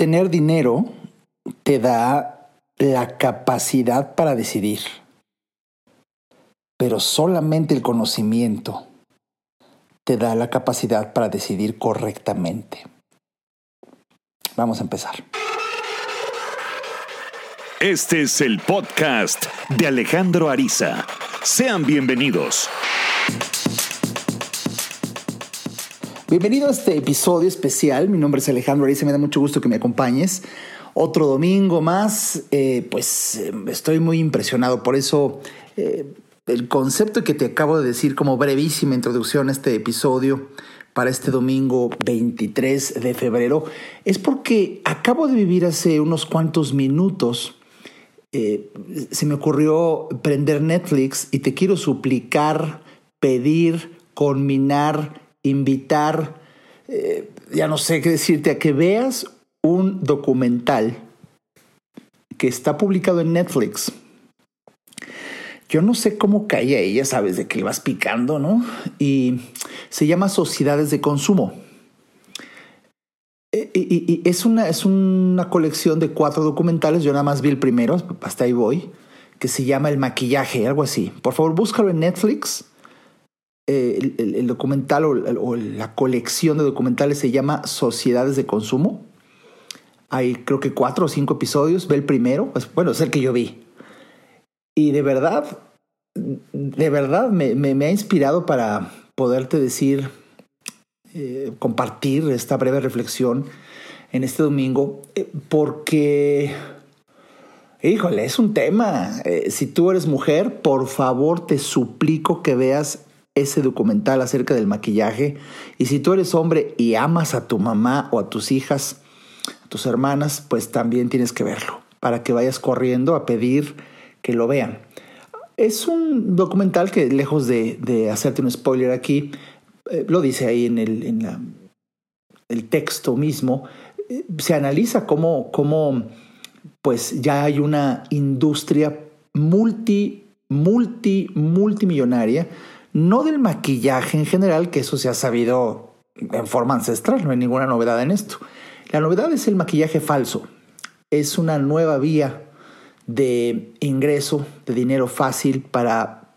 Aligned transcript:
Tener 0.00 0.30
dinero 0.30 0.86
te 1.62 1.78
da 1.78 2.48
la 2.78 3.18
capacidad 3.18 4.14
para 4.14 4.34
decidir, 4.34 4.80
pero 6.78 7.00
solamente 7.00 7.74
el 7.74 7.82
conocimiento 7.82 8.86
te 10.06 10.16
da 10.16 10.34
la 10.34 10.48
capacidad 10.48 11.12
para 11.12 11.28
decidir 11.28 11.76
correctamente. 11.76 12.82
Vamos 14.56 14.80
a 14.80 14.84
empezar. 14.84 15.22
Este 17.78 18.22
es 18.22 18.40
el 18.40 18.58
podcast 18.58 19.44
de 19.68 19.86
Alejandro 19.86 20.48
Ariza. 20.48 21.06
Sean 21.42 21.84
bienvenidos. 21.84 22.70
Bienvenido 26.30 26.68
a 26.68 26.70
este 26.70 26.96
episodio 26.96 27.48
especial. 27.48 28.08
Mi 28.08 28.16
nombre 28.16 28.38
es 28.38 28.48
Alejandro 28.48 28.86
Ariza. 28.86 29.04
Me 29.04 29.10
da 29.10 29.18
mucho 29.18 29.40
gusto 29.40 29.60
que 29.60 29.68
me 29.68 29.74
acompañes. 29.74 30.44
Otro 30.94 31.26
domingo 31.26 31.80
más. 31.80 32.44
Eh, 32.52 32.86
pues 32.88 33.34
eh, 33.34 33.52
estoy 33.66 33.98
muy 33.98 34.20
impresionado. 34.20 34.84
Por 34.84 34.94
eso 34.94 35.40
eh, 35.76 36.14
el 36.46 36.68
concepto 36.68 37.24
que 37.24 37.34
te 37.34 37.46
acabo 37.46 37.80
de 37.80 37.88
decir 37.88 38.14
como 38.14 38.36
brevísima 38.36 38.94
introducción 38.94 39.48
a 39.48 39.52
este 39.52 39.74
episodio 39.74 40.50
para 40.92 41.10
este 41.10 41.32
domingo 41.32 41.90
23 42.04 43.00
de 43.00 43.12
febrero 43.12 43.64
es 44.04 44.20
porque 44.20 44.82
acabo 44.84 45.26
de 45.26 45.34
vivir 45.34 45.64
hace 45.64 45.98
unos 45.98 46.26
cuantos 46.26 46.74
minutos. 46.74 47.56
se 48.30 49.26
me 49.26 49.34
ocurrió 49.34 50.06
prender 50.22 50.62
Netflix 50.62 51.26
y 51.32 51.40
te 51.40 51.54
quiero 51.54 51.76
suplicar, 51.76 52.84
pedir, 53.18 53.98
conminar 54.14 55.28
invitar, 55.42 56.40
eh, 56.88 57.30
ya 57.52 57.68
no 57.68 57.78
sé 57.78 58.00
qué 58.00 58.10
decirte, 58.10 58.50
a 58.50 58.58
que 58.58 58.72
veas 58.72 59.26
un 59.62 60.02
documental 60.02 60.96
que 62.36 62.48
está 62.48 62.78
publicado 62.78 63.20
en 63.20 63.32
Netflix. 63.32 63.92
Yo 65.68 65.82
no 65.82 65.94
sé 65.94 66.18
cómo 66.18 66.48
cae 66.48 66.76
ahí, 66.76 66.94
ya 66.94 67.04
sabes, 67.04 67.36
de 67.36 67.46
que 67.46 67.58
le 67.58 67.64
vas 67.64 67.80
picando, 67.80 68.38
¿no? 68.38 68.64
Y 68.98 69.40
se 69.88 70.06
llama 70.06 70.28
Sociedades 70.28 70.90
de 70.90 71.00
Consumo. 71.00 71.52
Eh, 73.52 73.70
y, 73.74 74.22
es, 74.24 74.44
una, 74.44 74.68
es 74.68 74.84
una 74.84 75.48
colección 75.48 76.00
de 76.00 76.10
cuatro 76.10 76.42
documentales, 76.42 77.02
yo 77.02 77.12
nada 77.12 77.22
más 77.22 77.40
vi 77.40 77.50
el 77.50 77.58
primero, 77.58 77.96
hasta 78.22 78.44
ahí 78.44 78.52
voy, 78.52 78.90
que 79.38 79.48
se 79.48 79.64
llama 79.64 79.90
El 79.90 79.98
maquillaje, 79.98 80.66
algo 80.66 80.82
así. 80.82 81.12
Por 81.22 81.34
favor, 81.34 81.54
búscalo 81.54 81.90
en 81.90 82.00
Netflix 82.00 82.69
eh, 83.66 84.14
el, 84.18 84.46
documental 84.48 85.04
o, 85.04 85.54
la 85.54 85.94
colección 85.94 86.58
de 86.58 86.64
documentales 86.64 87.18
se 87.18 87.30
llama 87.30 87.66
Sociedades 87.66 88.34
de 88.34 88.44
Consumo. 88.44 89.06
Hay 90.08 90.34
creo 90.34 90.58
que 90.58 90.74
cuatro 90.74 91.04
o 91.06 91.08
cinco 91.08 91.34
episodios. 91.34 91.86
Ve 91.86 91.94
el 91.94 92.04
primero. 92.04 92.52
bueno, 92.74 92.90
es 92.90 93.00
el 93.00 93.10
que 93.10 93.20
yo 93.20 93.32
vi. 93.32 93.62
Y 94.76 94.90
de 94.90 95.02
verdad, 95.02 95.58
de 96.14 96.90
verdad 96.90 97.30
me, 97.30 97.86
ha 97.86 97.90
inspirado 97.90 98.44
para 98.44 98.90
poderte 99.14 99.60
decir, 99.60 100.08
eh, 101.14 101.52
compartir 101.60 102.28
esta 102.30 102.56
breve 102.56 102.80
reflexión 102.80 103.44
en 104.10 104.24
este 104.24 104.42
domingo, 104.42 105.02
eh, 105.14 105.30
porque, 105.48 106.52
híjole, 107.82 108.24
es 108.24 108.40
un 108.40 108.52
tema. 108.52 109.22
si 109.48 109.66
tú 109.66 109.92
eres 109.92 110.06
mujer, 110.06 110.60
por 110.60 110.88
favor 110.88 111.46
te 111.46 111.58
suplico 111.58 112.42
que 112.42 112.56
veas 112.56 113.06
ese 113.34 113.62
documental 113.62 114.20
acerca 114.20 114.54
del 114.54 114.66
maquillaje. 114.66 115.36
Y 115.78 115.86
si 115.86 116.00
tú 116.00 116.12
eres 116.12 116.34
hombre 116.34 116.74
y 116.76 116.94
amas 116.94 117.34
a 117.34 117.46
tu 117.46 117.58
mamá 117.58 118.08
o 118.12 118.18
a 118.18 118.30
tus 118.30 118.52
hijas, 118.52 119.00
a 119.64 119.68
tus 119.68 119.86
hermanas, 119.86 120.44
pues 120.46 120.70
también 120.70 121.08
tienes 121.08 121.32
que 121.32 121.44
verlo 121.44 121.80
para 122.00 122.22
que 122.22 122.32
vayas 122.32 122.58
corriendo 122.58 123.14
a 123.14 123.26
pedir 123.26 123.76
que 124.22 124.32
lo 124.32 124.46
vean. 124.46 124.78
Es 125.56 125.86
un 125.86 126.36
documental 126.36 126.90
que 126.90 127.08
lejos 127.08 127.46
de, 127.46 128.10
hacerte 128.10 128.42
un 128.42 128.50
spoiler 128.50 128.90
aquí, 128.90 129.30
eh, 129.90 130.06
lo 130.08 130.20
dice 130.20 130.46
ahí 130.46 130.66
en 130.66 130.78
el, 130.78 131.02
en 131.02 131.54
el 132.48 132.68
texto 132.68 133.16
mismo, 133.16 133.64
eh, 134.08 134.24
se 134.38 134.54
analiza 134.54 135.06
cómo, 135.06 135.50
cómo 135.52 136.06
pues 136.82 137.20
ya 137.20 137.44
hay 137.44 137.58
una 137.58 138.04
industria 138.10 138.98
multi, 139.34 140.26
multi, 140.48 141.28
multimillonaria 141.34 142.48
no 142.92 143.22
del 143.22 143.38
maquillaje 143.38 144.18
en 144.18 144.26
general, 144.26 144.70
que 144.70 144.80
eso 144.80 144.96
se 144.96 145.08
ha 145.08 145.14
sabido 145.14 145.94
en 146.16 146.46
forma 146.46 146.74
ancestral, 146.74 147.24
no 147.24 147.30
hay 147.30 147.36
ninguna 147.36 147.66
novedad 147.66 148.00
en 148.02 148.10
esto. 148.10 148.38
La 148.90 149.00
novedad 149.00 149.32
es 149.32 149.48
el 149.48 149.56
maquillaje 149.56 150.00
falso. 150.00 150.46
Es 151.10 151.38
una 151.38 151.58
nueva 151.58 151.98
vía 151.98 152.42
de 153.06 153.72
ingreso, 153.80 154.46
de 154.66 154.74
dinero 154.74 155.06
fácil 155.06 155.62
para 155.62 156.34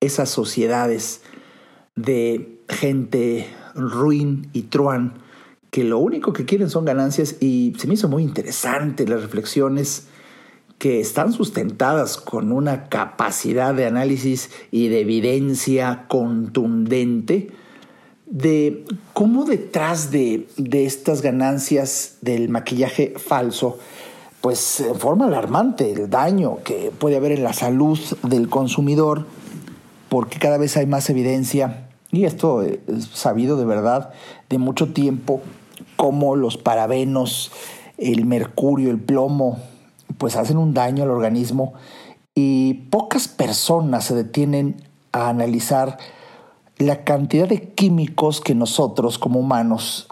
esas 0.00 0.30
sociedades 0.30 1.22
de 1.94 2.60
gente 2.68 3.46
ruin 3.74 4.48
y 4.52 4.62
truan 4.62 5.14
que 5.70 5.84
lo 5.84 5.98
único 5.98 6.32
que 6.32 6.44
quieren 6.44 6.68
son 6.68 6.84
ganancias 6.84 7.36
y 7.40 7.74
se 7.78 7.86
me 7.86 7.94
hizo 7.94 8.08
muy 8.08 8.22
interesante 8.22 9.06
las 9.06 9.22
reflexiones 9.22 10.08
que 10.80 10.98
están 10.98 11.34
sustentadas 11.34 12.16
con 12.16 12.52
una 12.52 12.88
capacidad 12.88 13.74
de 13.74 13.84
análisis 13.84 14.48
y 14.70 14.88
de 14.88 15.00
evidencia 15.02 16.06
contundente 16.08 17.50
de 18.24 18.86
cómo 19.12 19.44
detrás 19.44 20.10
de, 20.10 20.48
estas 20.72 21.20
ganancias 21.20 22.16
del 22.22 22.48
maquillaje 22.48 23.12
falso, 23.18 23.78
pues 24.40 24.80
en 24.80 24.94
forma 24.94 25.26
alarmante 25.26 25.92
el 25.92 26.08
daño 26.08 26.60
que 26.64 26.90
puede 26.98 27.16
haber 27.16 27.32
en 27.32 27.44
la 27.44 27.52
salud 27.52 27.98
del 28.22 28.48
consumidor, 28.48 29.26
porque 30.08 30.38
cada 30.38 30.56
vez 30.56 30.78
hay 30.78 30.86
más 30.86 31.10
evidencia, 31.10 31.90
y 32.10 32.24
esto 32.24 32.62
es 32.62 32.78
sabido 33.12 33.58
de 33.58 33.66
verdad 33.66 34.14
de 34.48 34.56
mucho 34.56 34.94
tiempo, 34.94 35.42
como 35.96 36.36
los 36.36 36.56
parabenos, 36.56 37.52
el 37.98 38.24
mercurio, 38.24 38.90
el 38.90 38.98
plomo, 38.98 39.58
pues 40.20 40.36
hacen 40.36 40.58
un 40.58 40.74
daño 40.74 41.02
al 41.02 41.10
organismo 41.10 41.72
y 42.34 42.74
pocas 42.90 43.26
personas 43.26 44.04
se 44.04 44.14
detienen 44.14 44.76
a 45.12 45.30
analizar 45.30 45.96
la 46.76 47.04
cantidad 47.04 47.48
de 47.48 47.72
químicos 47.72 48.42
que 48.42 48.54
nosotros 48.54 49.18
como 49.18 49.40
humanos 49.40 50.08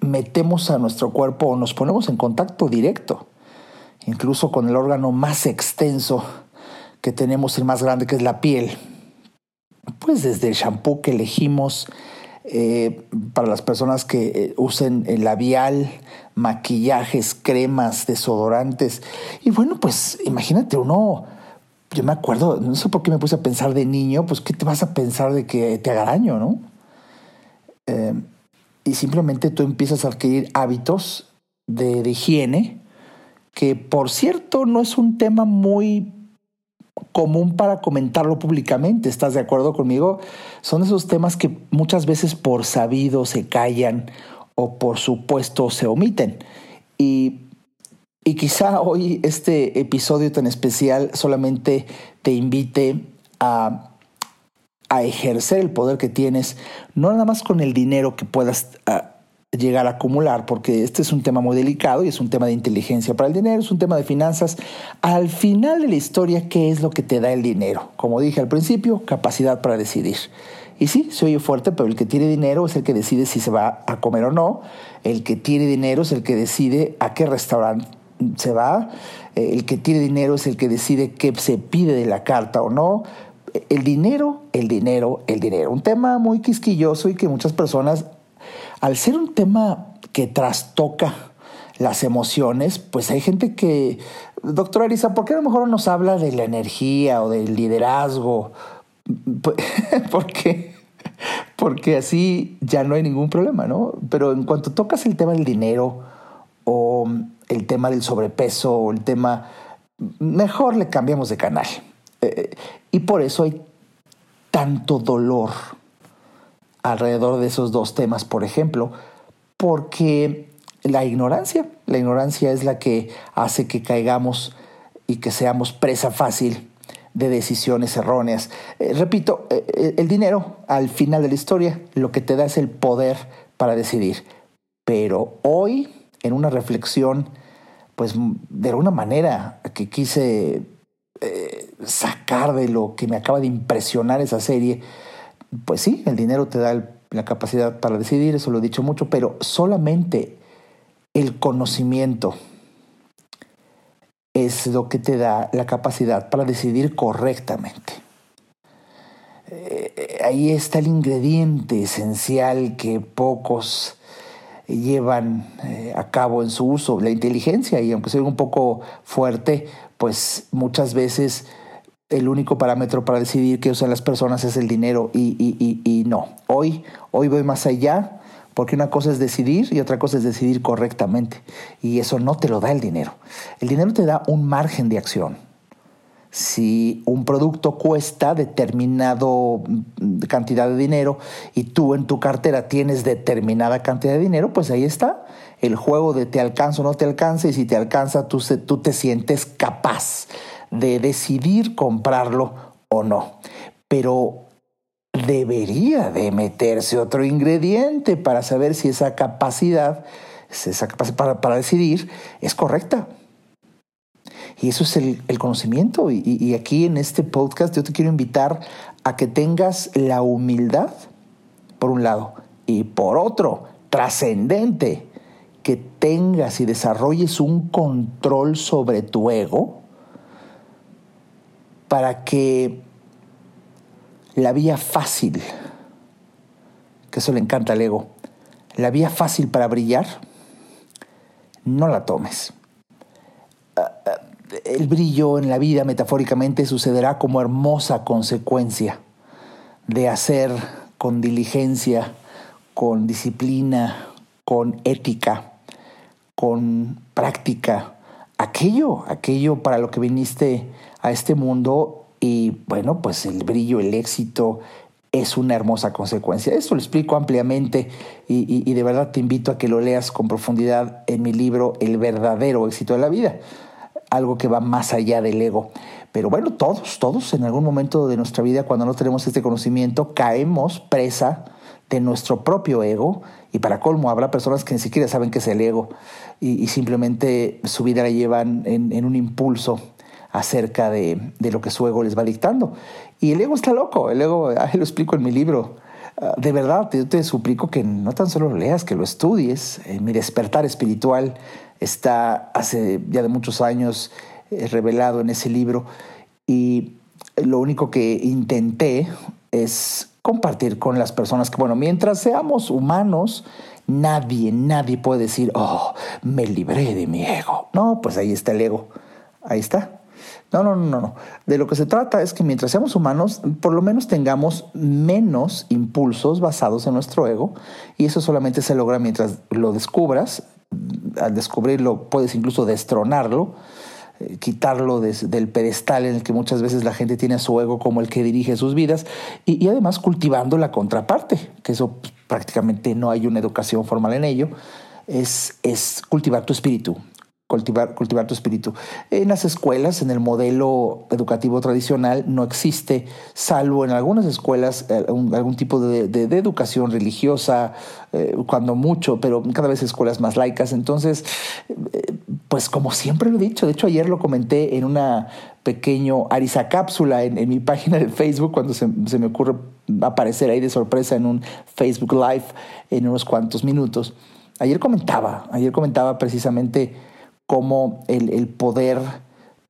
metemos 0.00 0.70
a 0.70 0.78
nuestro 0.78 1.10
cuerpo 1.10 1.48
o 1.48 1.56
nos 1.56 1.74
ponemos 1.74 2.08
en 2.08 2.16
contacto 2.16 2.68
directo, 2.68 3.26
incluso 4.06 4.50
con 4.50 4.70
el 4.70 4.76
órgano 4.76 5.12
más 5.12 5.44
extenso 5.44 6.24
que 7.02 7.12
tenemos, 7.12 7.58
el 7.58 7.64
más 7.66 7.82
grande, 7.82 8.06
que 8.06 8.16
es 8.16 8.22
la 8.22 8.40
piel. 8.40 8.70
Pues 9.98 10.22
desde 10.22 10.48
el 10.48 10.54
shampoo 10.54 11.02
que 11.02 11.10
elegimos, 11.10 11.88
eh, 12.50 13.06
para 13.34 13.48
las 13.48 13.60
personas 13.60 14.06
que 14.06 14.28
eh, 14.28 14.54
usen 14.56 15.04
el 15.06 15.24
labial, 15.24 15.90
maquillajes, 16.38 17.34
cremas, 17.34 18.06
desodorantes. 18.06 19.02
Y 19.42 19.50
bueno, 19.50 19.78
pues 19.80 20.18
imagínate 20.24 20.76
uno, 20.76 21.24
yo 21.90 22.04
me 22.04 22.12
acuerdo, 22.12 22.60
no 22.60 22.74
sé 22.74 22.88
por 22.88 23.02
qué 23.02 23.10
me 23.10 23.18
puse 23.18 23.34
a 23.34 23.42
pensar 23.42 23.74
de 23.74 23.84
niño, 23.84 24.24
pues 24.24 24.40
¿qué 24.40 24.54
te 24.54 24.64
vas 24.64 24.82
a 24.82 24.94
pensar 24.94 25.32
de 25.32 25.46
que 25.46 25.78
te 25.78 25.90
haga 25.90 26.04
daño, 26.04 26.38
no? 26.38 26.58
Eh, 27.86 28.14
y 28.84 28.94
simplemente 28.94 29.50
tú 29.50 29.62
empiezas 29.62 30.04
a 30.04 30.08
adquirir 30.08 30.50
hábitos 30.54 31.28
de 31.66 32.08
higiene, 32.08 32.80
que 33.52 33.74
por 33.74 34.08
cierto 34.08 34.64
no 34.64 34.80
es 34.80 34.96
un 34.96 35.18
tema 35.18 35.44
muy 35.44 36.12
común 37.12 37.56
para 37.56 37.80
comentarlo 37.80 38.38
públicamente, 38.38 39.08
¿estás 39.08 39.34
de 39.34 39.40
acuerdo 39.40 39.72
conmigo? 39.72 40.20
Son 40.60 40.82
esos 40.82 41.06
temas 41.08 41.36
que 41.36 41.58
muchas 41.70 42.06
veces 42.06 42.34
por 42.34 42.64
sabido 42.64 43.24
se 43.24 43.48
callan 43.48 44.10
o 44.60 44.76
por 44.76 44.98
supuesto 44.98 45.70
se 45.70 45.86
omiten. 45.86 46.38
Y, 46.98 47.42
y 48.24 48.34
quizá 48.34 48.80
hoy 48.80 49.20
este 49.22 49.78
episodio 49.78 50.32
tan 50.32 50.48
especial 50.48 51.12
solamente 51.14 51.86
te 52.22 52.32
invite 52.32 53.04
a, 53.38 53.92
a 54.88 55.02
ejercer 55.04 55.60
el 55.60 55.70
poder 55.70 55.96
que 55.96 56.08
tienes, 56.08 56.56
no 56.96 57.12
nada 57.12 57.24
más 57.24 57.44
con 57.44 57.60
el 57.60 57.72
dinero 57.72 58.16
que 58.16 58.24
puedas 58.24 58.70
ah, 58.86 59.14
llegar 59.56 59.86
a 59.86 59.90
acumular, 59.90 60.44
porque 60.44 60.82
este 60.82 61.02
es 61.02 61.12
un 61.12 61.22
tema 61.22 61.40
muy 61.40 61.56
delicado 61.56 62.02
y 62.02 62.08
es 62.08 62.20
un 62.20 62.28
tema 62.28 62.46
de 62.46 62.52
inteligencia 62.52 63.14
para 63.14 63.28
el 63.28 63.34
dinero, 63.34 63.60
es 63.60 63.70
un 63.70 63.78
tema 63.78 63.96
de 63.96 64.02
finanzas. 64.02 64.56
Al 65.02 65.28
final 65.28 65.82
de 65.82 65.86
la 65.86 65.94
historia, 65.94 66.48
¿qué 66.48 66.72
es 66.72 66.82
lo 66.82 66.90
que 66.90 67.04
te 67.04 67.20
da 67.20 67.32
el 67.32 67.42
dinero? 67.42 67.92
Como 67.94 68.20
dije 68.20 68.40
al 68.40 68.48
principio, 68.48 69.04
capacidad 69.04 69.60
para 69.60 69.76
decidir. 69.76 70.16
Y 70.78 70.86
sí, 70.86 71.08
se 71.10 71.26
oye 71.26 71.38
fuerte, 71.40 71.72
pero 71.72 71.88
el 71.88 71.96
que 71.96 72.06
tiene 72.06 72.28
dinero 72.28 72.66
es 72.66 72.76
el 72.76 72.82
que 72.82 72.94
decide 72.94 73.26
si 73.26 73.40
se 73.40 73.50
va 73.50 73.84
a 73.86 74.00
comer 74.00 74.24
o 74.24 74.32
no. 74.32 74.60
El 75.04 75.22
que 75.22 75.36
tiene 75.36 75.66
dinero 75.66 76.02
es 76.02 76.12
el 76.12 76.22
que 76.22 76.36
decide 76.36 76.96
a 77.00 77.14
qué 77.14 77.26
restaurante 77.26 77.86
se 78.36 78.52
va. 78.52 78.90
El 79.34 79.64
que 79.64 79.76
tiene 79.76 80.00
dinero 80.00 80.34
es 80.34 80.46
el 80.46 80.56
que 80.56 80.68
decide 80.68 81.12
qué 81.12 81.34
se 81.36 81.58
pide 81.58 81.94
de 81.94 82.06
la 82.06 82.22
carta 82.22 82.62
o 82.62 82.70
no. 82.70 83.02
El 83.68 83.82
dinero, 83.82 84.42
el 84.52 84.68
dinero, 84.68 85.20
el 85.26 85.40
dinero. 85.40 85.70
Un 85.70 85.82
tema 85.82 86.18
muy 86.18 86.40
quisquilloso 86.40 87.08
y 87.08 87.14
que 87.14 87.28
muchas 87.28 87.52
personas 87.52 88.04
al 88.80 88.96
ser 88.96 89.16
un 89.16 89.34
tema 89.34 89.94
que 90.12 90.26
trastoca 90.26 91.14
las 91.78 92.02
emociones, 92.02 92.78
pues 92.78 93.10
hay 93.10 93.20
gente 93.20 93.54
que, 93.54 93.98
doctora 94.42 94.86
Arisa, 94.86 95.14
¿por 95.14 95.24
qué 95.24 95.34
a 95.34 95.36
lo 95.36 95.42
mejor 95.42 95.68
nos 95.68 95.88
habla 95.88 96.16
de 96.16 96.32
la 96.32 96.44
energía 96.44 97.22
o 97.22 97.28
del 97.28 97.54
liderazgo? 97.54 98.52
porque, 100.10 100.74
porque 101.56 101.96
así 101.96 102.58
ya 102.60 102.84
no 102.84 102.94
hay 102.94 103.02
ningún 103.02 103.30
problema, 103.30 103.66
¿no? 103.66 103.94
Pero 104.10 104.32
en 104.32 104.44
cuanto 104.44 104.72
tocas 104.72 105.06
el 105.06 105.16
tema 105.16 105.32
del 105.32 105.44
dinero 105.44 106.02
o 106.64 107.08
el 107.48 107.66
tema 107.66 107.90
del 107.90 108.02
sobrepeso 108.02 108.76
o 108.76 108.92
el 108.92 109.02
tema, 109.02 109.48
mejor 110.18 110.76
le 110.76 110.88
cambiamos 110.88 111.28
de 111.28 111.36
canal. 111.36 111.66
Eh, 112.20 112.50
y 112.90 113.00
por 113.00 113.22
eso 113.22 113.44
hay 113.44 113.62
tanto 114.50 114.98
dolor 114.98 115.50
alrededor 116.82 117.40
de 117.40 117.46
esos 117.46 117.72
dos 117.72 117.94
temas, 117.94 118.24
por 118.24 118.44
ejemplo, 118.44 118.92
porque 119.56 120.50
la 120.82 121.04
ignorancia, 121.04 121.66
la 121.86 121.98
ignorancia 121.98 122.52
es 122.52 122.64
la 122.64 122.78
que 122.78 123.10
hace 123.34 123.66
que 123.66 123.82
caigamos 123.82 124.54
y 125.06 125.16
que 125.16 125.30
seamos 125.30 125.72
presa 125.72 126.10
fácil 126.10 126.67
de 127.18 127.28
decisiones 127.28 127.96
erróneas. 127.96 128.50
Eh, 128.78 128.94
repito, 128.94 129.46
eh, 129.50 129.94
el 129.98 130.06
dinero 130.06 130.58
al 130.68 130.88
final 130.88 131.20
de 131.22 131.28
la 131.28 131.34
historia 131.34 131.80
lo 131.94 132.12
que 132.12 132.20
te 132.20 132.36
da 132.36 132.44
es 132.44 132.56
el 132.56 132.70
poder 132.70 133.16
para 133.56 133.74
decidir. 133.74 134.24
Pero 134.84 135.38
hoy, 135.42 135.92
en 136.22 136.32
una 136.32 136.48
reflexión, 136.48 137.28
pues 137.96 138.14
de 138.16 138.68
alguna 138.68 138.92
manera 138.92 139.60
que 139.74 139.88
quise 139.88 140.62
eh, 141.20 141.70
sacar 141.84 142.54
de 142.54 142.68
lo 142.68 142.94
que 142.94 143.08
me 143.08 143.16
acaba 143.16 143.40
de 143.40 143.46
impresionar 143.46 144.20
esa 144.20 144.38
serie, 144.38 144.80
pues 145.64 145.80
sí, 145.80 146.04
el 146.06 146.14
dinero 146.14 146.46
te 146.46 146.58
da 146.58 146.88
la 147.10 147.24
capacidad 147.24 147.80
para 147.80 147.98
decidir, 147.98 148.36
eso 148.36 148.50
lo 148.50 148.58
he 148.58 148.62
dicho 148.62 148.82
mucho, 148.82 149.10
pero 149.10 149.36
solamente 149.40 150.38
el 151.14 151.38
conocimiento 151.38 152.34
es 154.44 154.66
lo 154.66 154.88
que 154.88 154.98
te 154.98 155.16
da 155.16 155.50
la 155.52 155.66
capacidad 155.66 156.30
para 156.30 156.44
decidir 156.44 156.94
correctamente. 156.94 157.94
Eh, 159.50 160.18
ahí 160.24 160.50
está 160.50 160.78
el 160.78 160.86
ingrediente 160.86 161.82
esencial 161.82 162.76
que 162.76 163.00
pocos 163.00 163.96
llevan 164.66 165.46
eh, 165.64 165.94
a 165.96 166.10
cabo 166.10 166.42
en 166.42 166.50
su 166.50 166.66
uso, 166.66 167.00
la 167.00 167.10
inteligencia, 167.10 167.80
y 167.80 167.92
aunque 167.92 168.10
sea 168.10 168.22
un 168.22 168.36
poco 168.36 168.80
fuerte, 169.02 169.66
pues 169.96 170.48
muchas 170.50 170.92
veces 170.92 171.46
el 172.10 172.28
único 172.28 172.58
parámetro 172.58 173.04
para 173.04 173.18
decidir 173.18 173.60
qué 173.60 173.70
usan 173.70 173.90
las 173.90 174.02
personas 174.02 174.44
es 174.44 174.56
el 174.56 174.68
dinero 174.68 175.10
y, 175.12 175.36
y, 175.38 175.80
y, 175.84 176.04
no. 176.04 176.28
Hoy, 176.46 176.84
hoy 177.10 177.28
voy 177.28 177.42
más 177.42 177.66
allá 177.66 178.20
porque 178.58 178.74
una 178.74 178.90
cosa 178.90 179.12
es 179.12 179.20
decidir 179.20 179.72
y 179.72 179.78
otra 179.78 180.00
cosa 180.00 180.16
es 180.16 180.24
decidir 180.24 180.62
correctamente. 180.62 181.42
Y 181.80 182.00
eso 182.00 182.18
no 182.18 182.34
te 182.34 182.48
lo 182.48 182.58
da 182.58 182.72
el 182.72 182.80
dinero. 182.80 183.12
El 183.60 183.68
dinero 183.68 183.92
te 183.92 184.04
da 184.04 184.24
un 184.26 184.48
margen 184.48 184.88
de 184.88 184.98
acción. 184.98 185.36
Si 186.32 187.04
un 187.06 187.24
producto 187.24 187.78
cuesta 187.78 188.34
determinado 188.34 189.62
mm, 189.64 190.22
cantidad 190.22 190.68
de 190.68 190.76
dinero 190.76 191.18
y 191.54 191.66
tú 191.70 191.94
en 191.94 192.08
tu 192.08 192.18
cartera 192.18 192.66
tienes 192.66 193.04
determinada 193.04 193.84
cantidad 193.84 194.14
de 194.14 194.18
dinero, 194.18 194.52
pues 194.52 194.72
ahí 194.72 194.82
está 194.82 195.24
el 195.60 195.76
juego 195.76 196.12
de 196.12 196.26
te 196.26 196.40
alcanza 196.40 196.82
o 196.82 196.84
no 196.84 196.94
te 196.94 197.04
alcanza 197.04 197.46
y 197.46 197.52
si 197.52 197.64
te 197.64 197.76
alcanza 197.76 198.26
tú, 198.26 198.42
tú 198.66 198.78
te 198.78 198.92
sientes 198.92 199.46
capaz 199.46 200.26
de 200.72 200.98
decidir 200.98 201.76
comprarlo 201.76 202.54
o 202.88 203.04
no. 203.04 203.38
Pero 203.86 204.47
debería 205.26 206.10
de 206.10 206.30
meterse 206.30 206.98
otro 206.98 207.24
ingrediente 207.24 208.16
para 208.16 208.42
saber 208.42 208.74
si 208.74 208.88
esa 208.88 209.14
capacidad, 209.14 210.04
esa 210.50 210.88
capacidad 210.88 211.16
para, 211.16 211.40
para 211.40 211.56
decidir 211.56 212.08
es 212.40 212.54
correcta. 212.54 213.08
Y 214.60 214.70
eso 214.70 214.84
es 214.84 214.96
el, 214.96 215.38
conocimiento. 215.38 216.10
Y, 216.10 216.22
y, 216.24 216.54
aquí 216.54 216.84
en 216.84 216.96
este 216.96 217.22
podcast 217.22 217.74
yo 217.74 217.84
te 217.84 217.92
quiero 217.92 218.10
invitar 218.10 218.60
a 219.04 219.16
que 219.16 219.28
tengas 219.28 219.90
la 219.94 220.20
humildad, 220.22 220.90
por 221.78 221.90
un 221.90 222.02
lado, 222.02 222.34
y 222.66 222.82
por 222.84 223.18
otro, 223.18 223.64
trascendente, 223.88 225.06
que 225.62 225.76
tengas 225.76 226.60
y 226.60 226.64
desarrolles 226.64 227.40
un 227.40 227.68
control 227.68 228.56
sobre 228.56 229.02
tu 229.02 229.30
ego 229.30 229.82
para 231.88 232.24
que 232.24 232.82
la 234.38 234.52
vía 234.52 234.76
fácil, 234.76 235.42
que 237.10 237.18
eso 237.20 237.32
le 237.32 237.40
encanta 237.40 237.72
al 237.72 237.80
ego, 237.80 238.06
la 238.76 238.90
vía 238.90 239.10
fácil 239.10 239.48
para 239.48 239.66
brillar, 239.66 240.06
no 241.64 241.88
la 241.88 242.04
tomes. 242.04 242.52
Ah, 243.76 243.92
ah, 244.06 244.20
el 244.64 244.86
brillo 244.86 245.38
en 245.38 245.50
la 245.50 245.58
vida 245.58 245.84
metafóricamente 245.84 246.64
sucederá 246.66 247.18
como 247.18 247.40
hermosa 247.40 248.04
consecuencia 248.04 249.00
de 249.86 250.08
hacer 250.08 250.52
con 250.96 251.20
diligencia, 251.20 252.12
con 252.74 253.06
disciplina, 253.06 254.08
con 254.44 254.80
ética, 254.84 255.52
con 256.34 257.00
práctica, 257.14 257.94
aquello, 258.38 259.04
aquello 259.08 259.62
para 259.62 259.78
lo 259.78 259.90
que 259.90 260.00
viniste 260.00 260.70
a 261.02 261.10
este 261.10 261.34
mundo 261.34 261.97
y 262.20 262.58
bueno, 262.66 263.00
pues 263.00 263.26
el 263.26 263.44
brillo, 263.44 263.80
el 263.80 263.94
éxito 263.94 264.60
es 265.12 265.36
una 265.36 265.54
hermosa 265.54 265.92
consecuencia. 265.92 266.54
Esto 266.54 266.74
lo 266.74 266.80
explico 266.80 267.16
ampliamente 267.16 267.88
y, 268.26 268.72
de 268.72 268.82
verdad 268.82 269.10
te 269.10 269.20
invito 269.20 269.50
a 269.50 269.58
que 269.58 269.68
lo 269.68 269.80
leas 269.80 270.12
con 270.12 270.28
profundidad 270.28 271.04
en 271.06 271.22
mi 271.22 271.32
libro 271.32 271.74
El 271.80 271.96
verdadero 271.96 272.66
éxito 272.66 272.94
de 272.94 273.00
la 273.00 273.08
vida, 273.08 273.36
algo 274.10 274.36
que 274.36 274.48
va 274.48 274.60
más 274.60 274.92
allá 274.92 275.22
del 275.22 275.40
ego. 275.40 275.70
Pero 276.12 276.30
bueno, 276.30 276.52
todos, 276.52 276.98
todos 276.98 277.34
en 277.34 277.44
algún 277.44 277.64
momento 277.64 278.08
de 278.08 278.16
nuestra 278.16 278.42
vida, 278.42 278.64
cuando 278.64 278.86
no 278.86 278.94
tenemos 278.94 279.26
este 279.26 279.42
conocimiento, 279.42 280.14
caemos 280.14 280.80
presa 280.80 281.44
de 281.90 282.00
nuestro 282.00 282.44
propio 282.44 282.82
ego 282.82 283.22
y 283.52 283.60
para 283.60 283.80
colmo 283.80 284.10
habrá 284.10 284.30
personas 284.30 284.64
que 284.64 284.74
ni 284.74 284.80
siquiera 284.80 285.08
saben 285.08 285.30
qué 285.30 285.38
es 285.38 285.48
el 285.48 285.60
ego 285.60 285.88
y, 286.40 286.66
simplemente 286.66 287.60
su 287.64 287.82
vida 287.84 288.02
la 288.02 288.10
llevan 288.10 288.62
en 288.66 289.04
un 289.04 289.16
impulso 289.16 289.80
acerca 290.38 290.90
de, 290.90 291.32
lo 291.40 291.60
que 291.60 291.70
su 291.70 291.86
ego 291.86 292.02
les 292.02 292.16
va 292.16 292.24
dictando. 292.24 292.74
Y 293.20 293.32
el 293.32 293.40
ego 293.40 293.54
está 293.54 293.72
loco, 293.72 294.10
el 294.10 294.22
ego, 294.22 294.48
ahí 294.58 294.76
lo 294.76 294.84
explico 294.84 295.16
en 295.16 295.22
mi 295.22 295.30
libro. 295.30 295.76
Ah, 296.16 296.34
de 296.36 296.52
verdad, 296.52 296.90
yo 296.92 297.08
te 297.08 297.22
suplico 297.22 297.68
que 297.68 297.84
no 297.84 298.12
tan 298.12 298.28
solo 298.28 298.48
lo 298.48 298.56
leas, 298.56 298.84
que 298.84 298.94
lo 298.94 299.04
estudies. 299.04 299.80
Eh, 299.86 300.00
mi 300.00 300.12
despertar 300.12 300.64
espiritual 300.64 301.34
está 301.80 302.50
hace 302.54 303.00
ya 303.10 303.22
de 303.22 303.28
muchos 303.28 303.60
años 303.60 304.10
eh, 304.50 304.66
revelado 304.68 305.20
en 305.20 305.30
ese 305.30 305.48
libro 305.48 305.86
y 306.46 306.94
lo 307.36 307.58
único 307.58 307.90
que 307.90 308.20
intenté 308.22 309.06
es 309.52 310.10
compartir 310.22 310.78
con 310.78 310.98
las 310.98 311.12
personas 311.12 311.50
que, 311.50 311.56
bueno, 311.56 311.76
mientras 311.76 312.18
seamos 312.18 312.70
humanos, 312.70 313.44
nadie, 313.86 314.52
nadie 314.52 314.98
puede 314.98 315.22
decir, 315.22 315.50
oh, 315.54 315.94
me 316.22 316.46
libré 316.46 316.94
de 316.94 317.06
mi 317.06 317.24
ego. 317.24 317.68
No, 317.72 318.00
pues 318.02 318.16
ahí 318.16 318.32
está 318.32 318.52
el 318.52 318.60
ego. 318.60 318.88
Ahí 319.42 319.60
está. 319.60 320.00
No, 320.52 320.62
no, 320.62 320.76
no, 320.76 321.00
no. 321.00 321.14
De 321.46 321.58
lo 321.58 321.66
que 321.66 321.76
se 321.76 321.84
trata 321.84 322.22
es 322.22 322.32
que 322.32 322.42
mientras 322.42 322.70
seamos 322.70 322.96
humanos, 322.96 323.42
por 323.60 323.74
lo 323.74 323.82
menos 323.82 324.08
tengamos 324.08 324.66
menos 324.72 325.66
impulsos 325.68 326.40
basados 326.40 326.86
en 326.86 326.94
nuestro 326.94 327.26
ego 327.26 327.52
y 327.98 328.06
eso 328.06 328.20
solamente 328.20 328.62
se 328.62 328.74
logra 328.74 328.98
mientras 328.98 329.38
lo 329.50 329.72
descubras. 329.72 330.44
Al 331.20 331.34
descubrirlo 331.34 332.08
puedes 332.08 332.34
incluso 332.34 332.64
destronarlo, 332.64 333.56
eh, 334.20 334.38
quitarlo 334.38 335.00
del 335.00 335.48
pedestal 335.48 336.06
en 336.06 336.16
el 336.16 336.22
que 336.22 336.32
muchas 336.32 336.62
veces 336.62 336.82
la 336.82 336.94
gente 336.94 337.18
tiene 337.18 337.38
su 337.38 337.60
ego 337.60 337.78
como 337.78 338.00
el 338.00 338.08
que 338.08 338.22
dirige 338.22 338.56
sus 338.56 338.74
vidas 338.74 339.04
y, 339.44 339.68
además 339.68 339.98
cultivando 339.98 340.56
la 340.56 340.72
contraparte, 340.72 341.50
que 341.62 341.72
eso 341.72 341.98
prácticamente 342.26 342.94
no 342.94 343.10
hay 343.10 343.26
una 343.26 343.38
educación 343.38 343.84
formal 343.84 344.14
en 344.14 344.24
ello, 344.24 344.48
es, 345.06 345.58
es 345.62 346.02
cultivar 346.08 346.44
tu 346.46 346.52
espíritu, 346.52 346.96
cultivar, 347.48 347.94
cultivar 347.94 348.26
tu 348.26 348.34
espíritu. 348.34 348.74
En 349.10 349.28
las 349.28 349.44
escuelas, 349.46 350.02
en 350.02 350.10
el 350.10 350.20
modelo 350.20 351.06
educativo 351.10 351.60
tradicional, 351.62 352.24
no 352.28 352.44
existe, 352.44 353.06
salvo 353.32 353.86
en 353.86 353.90
algunas 353.90 354.26
escuelas, 354.26 354.84
eh, 354.90 355.04
algún, 355.08 355.56
tipo 355.56 355.80
de, 355.80 356.04
educación 356.38 356.90
religiosa, 356.90 357.72
eh, 358.12 358.36
cuando 358.46 358.74
mucho, 358.74 359.18
pero 359.18 359.42
cada 359.54 359.66
vez 359.66 359.82
escuelas 359.82 360.20
más 360.20 360.36
laicas. 360.36 360.74
Entonces, 360.74 361.24
eh, 361.70 362.18
pues 362.48 362.68
como 362.68 362.92
siempre 362.92 363.30
lo 363.30 363.38
he 363.38 363.40
dicho, 363.40 363.64
de 363.64 363.72
hecho 363.72 363.86
ayer 363.86 364.08
lo 364.08 364.18
comenté 364.18 364.76
en 364.76 364.84
una 364.84 365.28
pequeño 365.62 366.26
Arisa 366.30 366.68
cápsula 366.68 367.24
en, 367.24 367.48
mi 367.48 367.60
página 367.72 367.98
de 367.98 368.08
Facebook 368.08 368.52
cuando 368.52 368.74
se, 368.74 368.88
se 369.06 369.18
me 369.18 369.26
ocurre 369.26 369.54
aparecer 370.02 370.50
ahí 370.50 370.60
de 370.60 370.68
sorpresa 370.68 371.16
en 371.16 371.24
un 371.24 371.42
Facebook 371.74 372.12
Live 372.12 372.44
en 372.90 373.08
unos 373.08 373.24
cuantos 373.24 373.64
minutos. 373.64 374.12
Ayer 374.58 374.78
comentaba, 374.78 375.48
ayer 375.50 375.72
comentaba 375.72 376.18
precisamente 376.18 377.07
cómo 377.48 378.04
el, 378.08 378.46
poder, 378.46 379.00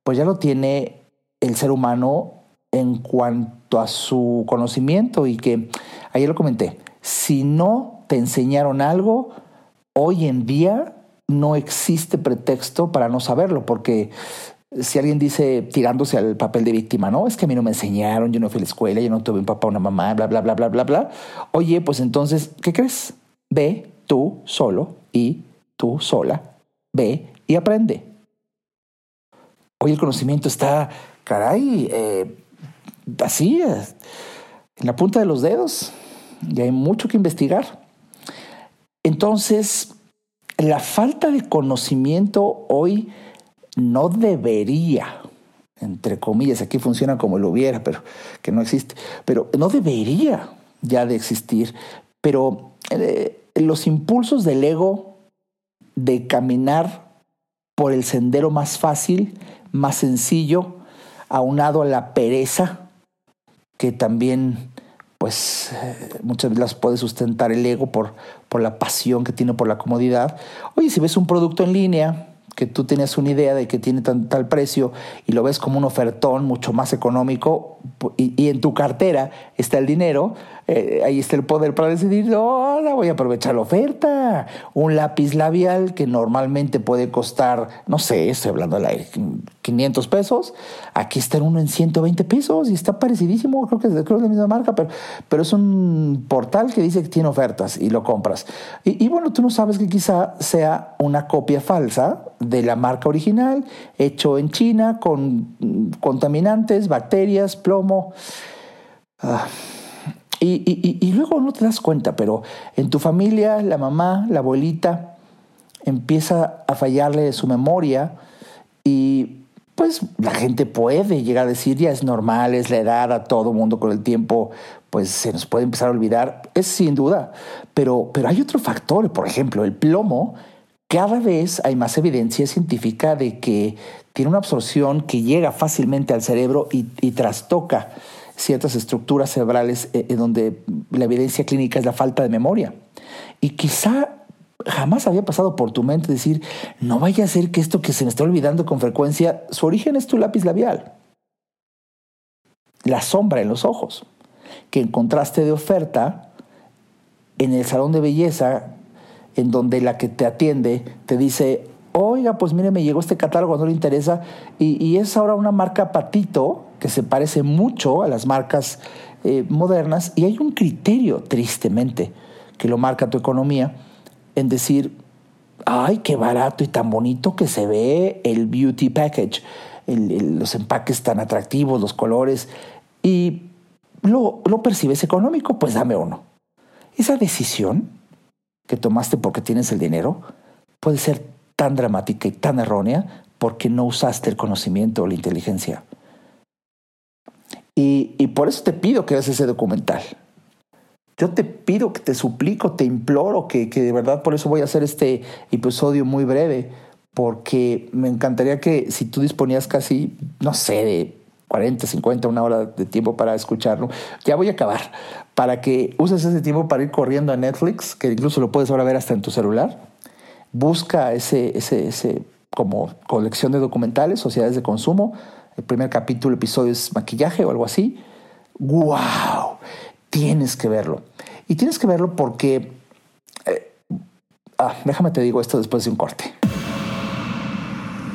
pues 0.03 0.17
ya 0.17 0.25
lo 0.25 0.35
tiene 0.35 0.97
el 1.39 1.55
ser 1.55 1.71
humano 1.71 2.33
en 2.71 2.97
cuanto 2.97 3.79
a 3.79 3.87
su 3.87 4.43
conocimiento 4.45 5.25
y 5.25 5.37
que, 5.37 5.69
ayer 6.11 6.27
lo 6.27 6.35
comenté, 6.35 6.77
si 7.01 7.45
no 7.45 8.03
te 8.07 8.17
enseñaron 8.17 8.81
algo, 8.81 9.29
hoy 9.93 10.27
en 10.27 10.45
día 10.45 10.93
no 11.29 11.55
existe 11.55 12.17
pretexto 12.17 12.91
para 12.91 13.07
no 13.07 13.21
saberlo, 13.21 13.65
porque 13.65 14.09
si 14.81 14.99
alguien 14.99 15.17
dice 15.17 15.61
tirándose 15.61 16.17
al 16.17 16.35
papel 16.35 16.65
de 16.65 16.73
víctima, 16.73 17.09
no, 17.09 17.27
es 17.27 17.37
que 17.37 17.45
a 17.45 17.47
mí 17.47 17.55
no 17.55 17.63
me 17.63 17.71
enseñaron, 17.71 18.33
yo 18.33 18.41
no 18.41 18.49
fui 18.49 18.57
a 18.57 18.61
la 18.61 18.67
escuela, 18.67 18.99
yo 18.99 19.09
no 19.09 19.23
tuve 19.23 19.39
un 19.39 19.45
papá, 19.45 19.69
una 19.69 19.79
mamá, 19.79 20.13
bla, 20.15 20.27
bla, 20.27 20.41
bla, 20.41 20.53
bla, 20.53 20.67
bla, 20.67 20.83
bla. 20.83 21.09
Oye, 21.53 21.79
pues 21.79 22.01
entonces, 22.01 22.51
¿qué 22.61 22.73
crees? 22.73 23.13
Ve 23.49 23.89
tú 24.05 24.41
solo 24.43 24.95
y 25.13 25.43
tú 25.77 25.99
sola, 26.01 26.41
ve 26.91 27.29
y 27.49 27.55
aprende. 27.55 28.03
Hoy 29.81 29.91
el 29.91 29.99
conocimiento 29.99 30.47
está, 30.47 30.89
caray, 31.23 31.89
eh, 31.91 32.37
así, 33.23 33.59
en 33.61 34.85
la 34.85 34.95
punta 34.95 35.19
de 35.19 35.25
los 35.25 35.41
dedos, 35.41 35.91
y 36.47 36.61
hay 36.61 36.71
mucho 36.71 37.07
que 37.07 37.17
investigar. 37.17 37.87
Entonces, 39.03 39.95
la 40.57 40.79
falta 40.79 41.31
de 41.31 41.49
conocimiento 41.49 42.67
hoy 42.69 43.11
no 43.75 44.09
debería, 44.09 45.21
entre 45.79 46.19
comillas, 46.19 46.61
aquí 46.61 46.77
funciona 46.77 47.17
como 47.17 47.39
lo 47.39 47.49
hubiera, 47.49 47.83
pero 47.83 48.03
que 48.43 48.51
no 48.51 48.61
existe, 48.61 48.93
pero 49.25 49.49
no 49.57 49.69
debería 49.69 50.51
ya 50.83 51.07
de 51.07 51.15
existir, 51.15 51.73
pero 52.21 52.73
eh, 52.91 53.41
los 53.55 53.87
impulsos 53.87 54.43
del 54.43 54.63
ego 54.63 55.17
de 55.95 56.27
caminar 56.27 57.08
por 57.79 57.93
el 57.93 58.03
sendero 58.03 58.51
más 58.51 58.77
fácil, 58.77 59.39
más 59.71 59.95
sencillo, 59.95 60.79
aunado 61.29 61.81
a 61.81 61.85
la 61.85 62.13
pereza, 62.13 62.89
que 63.77 63.93
también 63.93 64.69
pues 65.17 65.71
eh, 65.81 66.19
muchas 66.21 66.49
veces 66.49 66.59
las 66.59 66.75
puede 66.75 66.97
sustentar 66.97 67.53
el 67.53 67.65
ego 67.65 67.89
por, 67.89 68.15
por 68.49 68.59
la 68.59 68.79
pasión 68.79 69.23
que 69.23 69.31
tiene 69.31 69.53
por 69.53 69.69
la 69.69 69.77
comodidad. 69.77 70.35
Oye, 70.75 70.89
si 70.89 70.99
ves 70.99 71.15
un 71.15 71.25
producto 71.25 71.63
en 71.63 71.71
línea, 71.71 72.29
que 72.59 72.65
tú 72.65 72.83
tienes 72.83 73.17
una 73.17 73.29
idea 73.29 73.55
de 73.55 73.69
que 73.69 73.79
tiene 73.79 74.01
tal 74.01 74.49
precio 74.49 74.91
y 75.25 75.31
lo 75.31 75.43
ves 75.43 75.59
como 75.59 75.77
un 75.77 75.85
ofertón 75.85 76.43
mucho 76.43 76.73
más 76.73 76.91
económico 76.91 77.79
y, 78.17 78.49
en 78.49 78.59
tu 78.59 78.73
cartera 78.73 79.31
está 79.55 79.77
el 79.77 79.85
dinero, 79.85 80.35
eh, 80.71 81.01
ahí 81.03 81.17
está 81.17 81.35
el 81.35 81.43
poder 81.43 81.73
para 81.73 81.87
decidir, 81.87 82.31
ahora 82.31 82.93
voy 82.93 83.07
a 83.07 83.13
aprovechar 83.13 83.55
la 83.55 83.61
oferta. 83.61 84.45
Un 84.75 84.95
lápiz 84.95 85.33
labial 85.33 85.95
que 85.95 86.05
normalmente 86.05 86.79
puede 86.79 87.09
costar, 87.09 87.69
no 87.87 87.97
sé, 87.97 88.29
estoy 88.29 88.51
hablando 88.51 88.77
de 88.77 88.83
la 88.83 88.91
500 89.63 90.07
pesos, 90.07 90.53
aquí 90.93 91.17
está 91.17 91.41
uno 91.41 91.59
en 91.59 91.67
120 91.67 92.23
pesos 92.23 92.69
y 92.69 92.75
está 92.75 92.99
parecidísimo, 92.99 93.65
creo 93.65 93.79
que, 93.79 93.87
es, 93.87 94.03
creo 94.03 94.19
la 94.19 94.27
misma 94.27 94.45
marca, 94.45 94.75
pero, 94.75 94.89
pero 95.27 95.41
es 95.41 95.51
un 95.53 96.25
portal 96.27 96.71
que 96.71 96.83
dice 96.83 97.01
que 97.01 97.09
tiene 97.09 97.29
ofertas 97.29 97.75
y 97.75 97.89
lo 97.89 98.03
compras. 98.03 98.45
Y, 98.83 99.03
y 99.03 99.09
bueno, 99.09 99.33
tú 99.33 99.41
no 99.41 99.49
sabes 99.49 99.79
que 99.79 99.89
quizá 99.89 100.35
sea 100.39 100.93
una 100.99 101.25
copia 101.25 101.61
falsa 101.61 102.25
de 102.39 102.61
la 102.61 102.75
marca 102.75 103.09
original, 103.09 103.65
hecho 103.97 104.37
en 104.37 104.51
China 104.51 104.99
con 105.01 105.55
contaminantes, 105.99 106.87
bacterias, 106.87 107.55
plomo. 107.55 108.13
Ah, 109.19 109.47
y, 110.39 111.11
luego 111.13 111.41
no 111.41 111.51
te 111.51 111.65
das 111.65 111.81
cuenta, 111.81 112.15
pero 112.15 112.43
en 112.75 112.89
tu 112.89 112.99
familia 112.99 113.61
la 113.61 113.77
mamá, 113.77 114.25
la 114.29 114.39
abuelita, 114.39 115.17
empieza 115.83 116.63
a 116.67 116.75
fallarle 116.75 117.31
su 117.33 117.47
memoria 117.47 118.13
y 118.83 119.37
pues 119.75 120.01
la 120.17 120.31
gente 120.31 120.65
puede 120.65 121.23
llegar 121.23 121.45
a 121.45 121.49
decir, 121.49 121.77
ya 121.77 121.89
es 121.91 122.03
normal, 122.03 122.53
es 122.53 122.69
la 122.69 122.77
edad, 122.77 123.13
a 123.13 123.23
todo 123.23 123.53
mundo 123.53 123.79
con 123.79 123.91
el 123.91 124.03
tiempo, 124.03 124.51
pues 124.89 125.09
se 125.09 125.31
nos 125.31 125.45
puede 125.45 125.63
empezar 125.63 125.87
a 125.87 125.91
olvidar, 125.91 126.41
es 126.53 126.67
sin 126.67 126.95
duda, 126.95 127.31
pero, 127.73 128.11
pero 128.13 128.27
hay 128.27 128.41
otro 128.41 128.59
factor, 128.59 129.11
por 129.13 129.27
ejemplo, 129.27 129.63
el 129.63 129.73
plomo, 129.73 130.35
cada 130.87 131.19
vez 131.19 131.61
hay 131.63 131.75
más 131.75 131.97
evidencia 131.97 132.45
científica 132.47 133.15
de 133.15 133.39
que 133.39 133.77
tiene 134.13 134.29
una 134.29 134.39
absorción 134.39 135.01
que 135.01 135.21
llega 135.21 135.51
fácilmente 135.51 136.13
al 136.13 136.23
cerebro 136.23 136.67
y, 136.71 136.87
y 136.99 137.11
trastoca 137.11 137.89
ciertas 138.39 138.75
estructuras 138.75 139.31
cerebrales 139.31 139.89
en 139.93 140.05
eh, 140.09 140.15
donde 140.15 140.63
la 140.91 141.05
evidencia 141.05 141.45
clínica 141.45 141.77
es 141.77 141.85
la 141.85 141.93
falta 141.93 142.23
de 142.23 142.29
memoria. 142.29 142.73
Y 143.41 143.51
quizá 143.51 144.25
jamás 144.65 145.07
había 145.07 145.25
pasado 145.25 145.55
por 145.55 145.71
tu 145.71 145.83
mente 145.83 146.11
decir, 146.11 146.41
no 146.79 146.99
vaya 146.99 147.25
a 147.25 147.27
ser 147.27 147.51
que 147.51 147.61
esto 147.61 147.81
que 147.81 147.93
se 147.93 148.05
me 148.05 148.09
está 148.09 148.23
olvidando 148.23 148.65
con 148.65 148.79
frecuencia, 148.79 149.43
su 149.51 149.65
origen 149.65 149.95
es 149.95 150.07
tu 150.07 150.17
lápiz 150.17 150.45
labial. 150.45 150.93
La 152.83 153.01
sombra 153.01 153.41
en 153.41 153.49
los 153.49 153.65
ojos, 153.65 154.05
que 154.69 154.79
en 154.79 154.87
contraste 154.87 155.43
de 155.43 155.51
oferta, 155.51 156.31
en 157.37 157.53
el 157.53 157.65
salón 157.65 157.91
de 157.91 157.99
belleza, 157.99 158.75
en 159.35 159.51
donde 159.51 159.81
la 159.81 159.97
que 159.97 160.09
te 160.09 160.25
atiende 160.25 160.83
te 161.05 161.17
dice, 161.17 161.67
oiga, 162.01 162.37
pues 162.37 162.53
mire, 162.53 162.71
me 162.71 162.81
llegó 162.81 163.01
este 163.01 163.17
catálogo, 163.17 163.57
no 163.57 163.65
le 163.65 163.73
interesa, 163.73 164.21
y, 164.57 164.95
es 164.97 165.17
ahora 165.17 165.35
una 165.35 165.51
marca 165.51 165.91
patito 165.91 166.63
que 166.79 166.87
se 166.87 167.03
parece 167.03 167.43
mucho 167.43 168.03
a 168.03 168.07
las 168.07 168.25
marcas 168.25 168.79
eh, 169.25 169.45
modernas 169.49 170.13
y 170.15 170.23
hay 170.23 170.37
un 170.39 170.51
criterio, 170.51 171.21
tristemente, 171.23 172.13
que 172.57 172.69
lo 172.69 172.77
marca 172.77 173.09
tu 173.09 173.17
economía, 173.17 173.75
en 174.35 174.47
decir, 174.47 174.95
ay, 175.65 175.97
qué 175.97 176.15
barato 176.15 176.63
y 176.63 176.67
tan 176.67 176.89
bonito 176.89 177.35
que 177.35 177.47
se 177.47 177.67
ve 177.67 178.21
el 178.23 178.47
beauty 178.47 178.89
package, 178.89 179.43
los 179.85 180.55
empaques 180.55 181.03
tan 181.03 181.19
atractivos, 181.19 181.81
los 181.81 181.93
colores, 181.93 182.47
y 183.03 183.43
lo, 184.03 184.41
lo 184.45 184.63
percibes 184.63 185.03
económico, 185.03 185.59
pues 185.59 185.73
dame 185.73 185.97
uno. 185.97 186.23
Esa 186.95 187.17
decisión 187.17 187.89
que 188.67 188.77
tomaste 188.77 189.17
porque 189.17 189.41
tienes 189.41 189.71
el 189.73 189.79
dinero 189.79 190.21
puede 190.79 190.97
ser 190.97 191.38
tan 191.59 191.75
dramática 191.75 192.29
y 192.29 192.31
tan 192.31 192.57
errónea 192.57 193.25
porque 193.37 193.69
no 193.69 193.83
usaste 193.83 194.29
el 194.29 194.37
conocimiento 194.37 195.03
o 195.03 195.07
la 195.07 195.13
inteligencia. 195.13 195.83
Y, 197.75 198.27
por 198.27 198.47
eso 198.47 198.63
te 198.63 198.71
pido 198.71 199.05
que 199.05 199.15
veas 199.15 199.27
ese 199.27 199.45
documental. 199.45 200.01
Yo 201.17 201.31
te 201.31 201.43
pido, 201.43 201.91
que 201.91 201.99
te 201.99 202.13
suplico, 202.13 202.73
te 202.73 202.85
imploro 202.85 203.49
que, 203.49 203.69
que 203.69 203.81
de 203.81 203.91
verdad 203.91 204.23
por 204.23 204.33
eso 204.33 204.47
voy 204.47 204.61
a 204.61 204.65
hacer 204.65 204.83
este 204.83 205.23
episodio 205.51 206.05
muy 206.05 206.23
breve, 206.23 206.71
porque 207.13 207.89
me 207.91 208.07
encantaría 208.07 208.61
que 208.61 208.89
si 208.89 209.03
tú 209.03 209.19
disponías 209.19 209.67
casi, 209.67 210.17
no 210.39 210.53
sé, 210.53 210.85
de 210.85 211.17
40, 211.49 211.87
50, 211.87 212.27
una 212.29 212.43
hora 212.43 212.65
de 212.67 212.85
tiempo 212.85 213.17
para 213.17 213.35
escucharlo, 213.35 213.89
ya 214.23 214.37
voy 214.37 214.47
a 214.47 214.51
acabar, 214.51 214.93
para 215.35 215.59
que 215.59 215.93
uses 215.97 216.23
ese 216.23 216.39
tiempo 216.39 216.69
para 216.69 216.83
ir 216.83 216.91
corriendo 216.91 217.33
a 217.33 217.37
Netflix, 217.37 217.95
que 217.95 218.09
incluso 218.13 218.39
lo 218.39 218.49
puedes 218.49 218.69
ahora 218.71 218.85
ver 218.85 218.95
hasta 218.95 219.13
en 219.13 219.21
tu 219.21 219.31
celular. 219.31 219.89
Busca 220.51 221.13
ese, 221.13 221.57
ese, 221.57 221.87
ese 221.87 222.23
como 222.55 222.93
colección 223.07 223.51
de 223.51 223.59
documentales, 223.59 224.19
sociedades 224.19 224.55
de 224.55 224.63
consumo, 224.63 225.13
el 225.59 225.63
primer 225.63 225.89
capítulo, 225.89 226.35
episodio 226.35 226.71
es 226.71 226.93
maquillaje 226.95 227.43
o 227.43 227.51
algo 227.51 227.65
así. 227.65 227.97
¡Wow! 228.59 229.57
Tienes 230.09 230.55
que 230.55 230.69
verlo. 230.69 231.01
Y 231.49 231.55
tienes 231.55 231.77
que 231.77 231.85
verlo 231.85 232.15
porque... 232.15 232.71
Eh, 233.45 233.71
ah, 234.57 234.73
déjame 234.85 235.11
te 235.11 235.19
digo 235.21 235.41
esto 235.41 235.57
después 235.57 235.83
de 235.83 235.89
un 235.89 235.97
corte. 235.97 236.33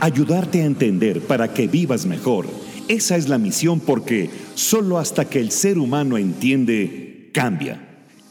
Ayudarte 0.01 0.63
a 0.63 0.65
entender 0.65 1.27
para 1.27 1.53
que 1.53 1.69
vivas 1.69 2.07
mejor. 2.07 2.47
Esa 2.89 3.17
es 3.17 3.29
la 3.29 3.37
misión 3.37 3.81
porque 3.81 4.31
solo 4.55 4.99
hasta 4.99 5.27
que 5.27 5.41
el 5.41 5.51
ser 5.51 5.79
humano 5.79 6.17
entiende, 6.17 7.31
cambia. 7.35 7.84